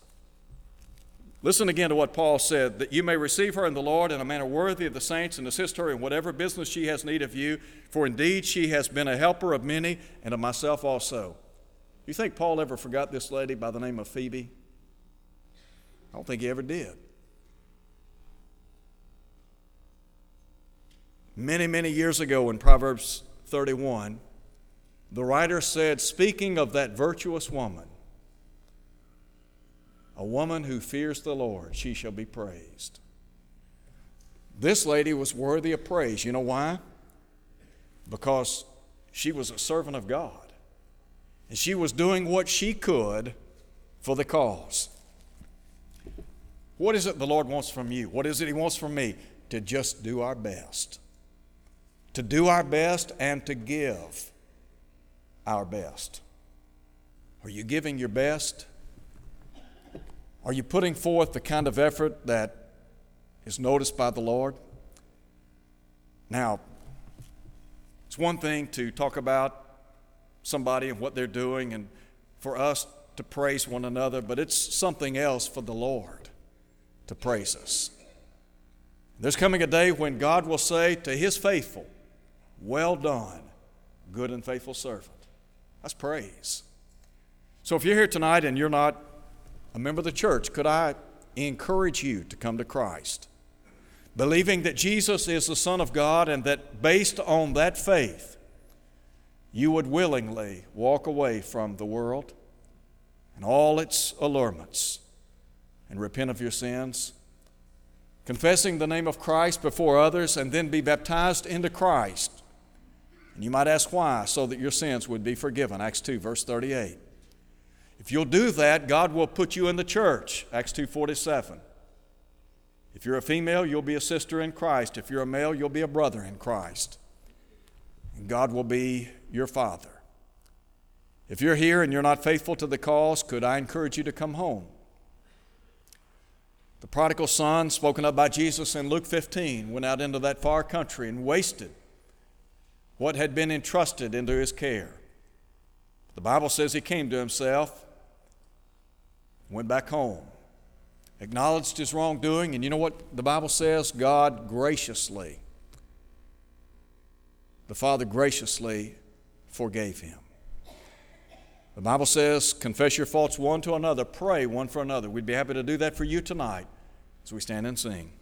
Listen 1.45 1.69
again 1.69 1.91
to 1.91 1.95
what 1.95 2.15
Paul 2.15 2.39
said 2.39 2.79
that 2.79 2.91
you 2.91 3.03
may 3.03 3.19
receive 3.19 3.55
her 3.55 3.67
in 3.67 3.75
the 3.75 3.83
Lord 3.83 4.11
in 4.11 4.19
a 4.19 4.25
manner 4.25 4.47
worthy 4.47 4.87
of 4.87 4.95
the 4.95 5.01
saints 5.01 5.37
and 5.37 5.47
assist 5.47 5.77
her 5.77 5.91
in 5.91 6.01
whatever 6.01 6.33
business 6.33 6.71
she 6.71 6.87
has 6.87 7.05
need 7.05 7.21
of 7.21 7.35
you, 7.35 7.59
for 7.91 8.07
indeed 8.07 8.47
she 8.47 8.69
has 8.69 8.89
been 8.89 9.07
a 9.07 9.19
helper 9.19 9.53
of 9.53 9.63
many 9.63 9.99
and 10.23 10.33
of 10.33 10.41
myself 10.41 10.85
also. 10.85 11.37
You 12.07 12.15
think 12.15 12.35
Paul 12.35 12.63
ever 12.63 12.79
forgot 12.79 13.13
this 13.13 13.31
lady 13.31 13.55
by 13.55 13.71
the 13.71 13.79
name 13.79 13.99
of 13.99 14.09
Phoebe? 14.09 14.49
I 16.15 16.17
don't 16.17 16.27
think 16.27 16.41
he 16.41 16.49
ever 16.49 16.63
did. 16.63 16.95
Many, 21.37 21.67
many 21.67 21.91
years 21.91 22.21
ago 22.21 22.49
in 22.49 22.57
Proverbs 22.57 23.23
31, 23.49 24.19
the 25.13 25.25
writer 25.25 25.61
said, 25.61 26.01
speaking 26.01 26.57
of 26.57 26.73
that 26.73 26.93
virtuous 26.93 27.51
woman, 27.51 27.89
a 30.17 30.25
woman 30.25 30.65
who 30.65 30.81
fears 30.81 31.23
the 31.23 31.35
Lord, 31.35 31.75
she 31.75 31.95
shall 31.95 32.13
be 32.13 32.25
praised. 32.25 33.01
This 34.59 34.87
lady 34.87 35.13
was 35.13 35.35
worthy 35.35 35.73
of 35.73 35.85
praise. 35.85 36.25
You 36.25 36.33
know 36.33 36.41
why? 36.41 36.79
Because 38.09 38.65
she 39.11 39.33
was 39.33 39.51
a 39.51 39.59
servant 39.59 39.97
of 39.97 40.07
God. 40.07 40.53
And 41.49 41.59
she 41.59 41.75
was 41.75 41.93
doing 41.93 42.27
what 42.27 42.49
she 42.49 42.73
could 42.75 43.35
for 44.01 44.15
the 44.15 44.25
cause. 44.25 44.89
What 46.77 46.95
is 46.95 47.07
it 47.07 47.19
the 47.19 47.27
Lord 47.27 47.49
wants 47.49 47.71
from 47.71 47.91
you? 47.91 48.09
What 48.09 48.27
is 48.27 48.41
it 48.41 48.47
He 48.47 48.53
wants 48.53 48.77
from 48.77 48.95
me? 48.95 49.17
To 49.51 49.61
just 49.61 50.03
do 50.03 50.21
our 50.21 50.35
best. 50.35 51.01
To 52.15 52.23
do 52.23 52.49
our 52.49 52.65
best 52.65 53.13
and 53.19 53.45
to 53.47 53.55
give 53.55 54.33
our 55.47 55.65
best. 55.65 56.21
Are 57.43 57.51
you 57.51 57.63
giving 57.63 57.99
your 57.99 58.09
best? 58.09 58.67
Are 60.45 60.53
you 60.53 60.63
putting 60.63 60.95
forth 60.95 61.33
the 61.33 61.41
kind 61.41 61.67
of 61.67 61.79
effort 61.79 62.27
that 62.27 62.69
is 63.47 63.59
noticed 63.59 63.97
by 63.97 64.11
the 64.11 64.21
Lord? 64.21 64.57
Now, 66.29 66.61
it's 68.07 68.19
one 68.19 68.39
thing 68.39 68.69
to 68.69 68.91
talk 68.91 69.17
about 69.17 69.65
somebody 70.43 70.91
and 70.91 71.01
what 71.01 71.15
they're 71.15 71.27
doing 71.27 71.73
and 71.73 71.89
for 72.41 72.59
us 72.59 72.87
to 73.17 73.23
praise 73.23 73.67
one 73.67 73.85
another, 73.85 74.21
but 74.21 74.39
it's 74.39 74.57
something 74.57 75.17
else 75.17 75.49
for 75.49 75.63
the 75.63 75.73
Lord 75.73 76.29
to 77.07 77.15
praise 77.15 77.57
us. 77.57 77.91
There's 79.19 79.37
coming 79.37 79.63
a 79.63 79.67
day 79.67 79.93
when 79.93 80.19
God 80.19 80.47
will 80.47 80.59
say 80.59 80.95
to 80.97 81.17
his 81.17 81.37
faithful, 81.37 81.87
Well 82.61 82.97
done, 82.97 83.43
good 84.13 84.31
and 84.31 84.45
faithful 84.45 84.75
servant. 84.75 85.11
That's 85.81 85.95
praise. 85.95 86.65
So 87.63 87.77
if 87.77 87.85
you're 87.85 87.97
here 87.97 88.07
tonight 88.07 88.45
and 88.45 88.59
you're 88.59 88.69
not 88.69 89.03
a 89.75 89.79
member 89.79 90.01
of 90.01 90.05
the 90.05 90.13
church, 90.13 90.53
could 90.53 90.67
I 90.67 90.95
encourage 91.37 92.03
you 92.03 92.25
to 92.25 92.37
come 92.37 92.59
to 92.59 92.65
Christ? 92.65 93.29
Believing 94.17 94.63
that 94.63 94.77
Jesus 94.77 95.27
is 95.27 95.47
the 95.47 95.57
Son 95.57 95.81
of 95.81 95.93
God 95.93 96.29
and 96.29 96.45
that 96.45 96.81
based 96.81 97.19
on 97.21 97.55
that 97.55 97.77
faith, 97.77 98.37
you 99.53 99.73
would 99.73 99.87
willingly 99.87 100.65
walk 100.73 101.07
away 101.07 101.41
from 101.41 101.77
the 101.77 101.85
world 101.85 102.33
and 103.35 103.45
all 103.45 103.81
its 103.81 104.15
allurements 104.21 105.01
and 105.91 106.01
repent 106.01 106.31
of 106.31 106.41
your 106.41 106.53
sins, 106.53 107.13
confessing 108.25 108.79
the 108.79 108.87
name 108.87 109.09
of 109.09 109.19
Christ 109.19 109.61
before 109.61 109.99
others, 109.99 110.37
and 110.37 110.53
then 110.53 110.69
be 110.69 110.81
baptized 110.81 111.47
into 111.47 111.69
Christ. 111.69 112.43
And 113.35 113.43
you 113.43 113.51
might 113.51 113.67
ask 113.67 113.93
why, 113.93 114.25
so 114.27 114.47
that 114.47 114.61
your 114.61 114.71
sins 114.71 115.09
would 115.09 115.25
be 115.25 115.35
forgiven. 115.35 115.81
Acts 115.81 116.01
2, 116.01 116.21
verse 116.21 116.45
38. 116.45 116.99
If 118.05 118.13
you'll 118.13 118.27
do 118.27 118.51
that, 118.51 118.87
God 118.87 119.15
will 119.15 119.27
put 119.27 119.57
you 119.57 119.67
in 119.67 119.77
the 119.77 119.85
church. 119.85 120.47
Acts 120.53 120.73
2:47. 120.73 121.63
If 122.95 123.07
you're 123.07 123.17
a 123.17 123.23
female, 123.23 123.65
you'll 123.65 123.81
be 123.81 123.95
a 123.95 124.01
sister 124.01 124.43
in 124.43 124.53
Christ. 124.53 124.99
If 124.99 125.09
you're 125.09 125.23
a 125.23 125.27
male, 125.27 125.55
you'll 125.55 125.71
be 125.71 125.81
a 125.81 125.89
brother 125.89 126.23
in 126.23 126.37
Christ. 126.37 126.99
And 128.15 128.29
God 128.29 128.53
will 128.53 128.63
be 128.63 129.09
your 129.33 129.47
father. 129.47 130.03
If 131.31 131.41
you're 131.41 131.57
here 131.57 131.83
and 131.83 131.95
you're 131.95 132.03
not 132.03 132.23
faithful 132.23 132.55
to 132.57 132.67
the 132.67 132.77
cause, 132.77 133.23
could 133.23 133.43
I 133.43 133.57
encourage 133.57 133.97
you 133.97 134.05
to 134.05 134.13
come 134.13 134.35
home? 134.35 134.67
The 136.81 136.87
prodigal 136.87 137.29
son, 137.29 137.71
spoken 137.71 138.05
of 138.05 138.15
by 138.15 138.29
Jesus 138.29 138.77
in 138.77 138.91
Luke 138.91 139.07
15, 139.07 139.73
went 139.73 139.87
out 139.87 140.03
into 140.03 140.19
that 140.19 140.43
far 140.43 140.63
country 140.63 141.09
and 141.09 141.25
wasted 141.25 141.75
what 142.99 143.17
had 143.17 143.35
been 143.35 143.51
entrusted 143.51 144.15
into 144.15 144.35
his 144.35 144.53
care. 144.53 145.01
The 146.15 146.21
Bible 146.21 146.51
says 146.51 146.75
he 146.75 146.83
came 146.83 147.09
to 147.09 147.17
himself 147.17 147.84
went 149.55 149.69
back 149.69 149.89
home, 149.89 150.19
acknowledged 151.21 151.79
his 151.79 151.95
wrongdoing, 151.95 152.55
and 152.55 152.63
you 152.63 152.69
know 152.71 152.77
what 152.77 153.17
the 153.17 153.23
Bible 153.23 153.49
says? 153.49 153.93
God 153.93 154.49
graciously, 154.49 155.39
the 157.69 157.75
Father 157.75 158.05
graciously 158.05 158.97
forgave 159.49 160.01
him. 160.01 160.19
The 161.75 161.81
Bible 161.81 162.07
says, 162.07 162.53
confess 162.53 162.97
your 162.97 163.07
faults 163.07 163.39
one 163.39 163.61
to 163.63 163.75
another, 163.75 164.05
pray 164.05 164.47
one 164.47 164.69
for 164.69 164.83
another. 164.83 165.11
We'd 165.11 165.27
be 165.27 165.33
happy 165.33 165.55
to 165.55 165.63
do 165.63 165.77
that 165.79 165.97
for 165.97 166.05
you 166.05 166.21
tonight 166.21 166.67
as 167.25 167.33
we 167.33 167.41
stand 167.41 167.67
and 167.67 167.79
sing. 167.79 168.13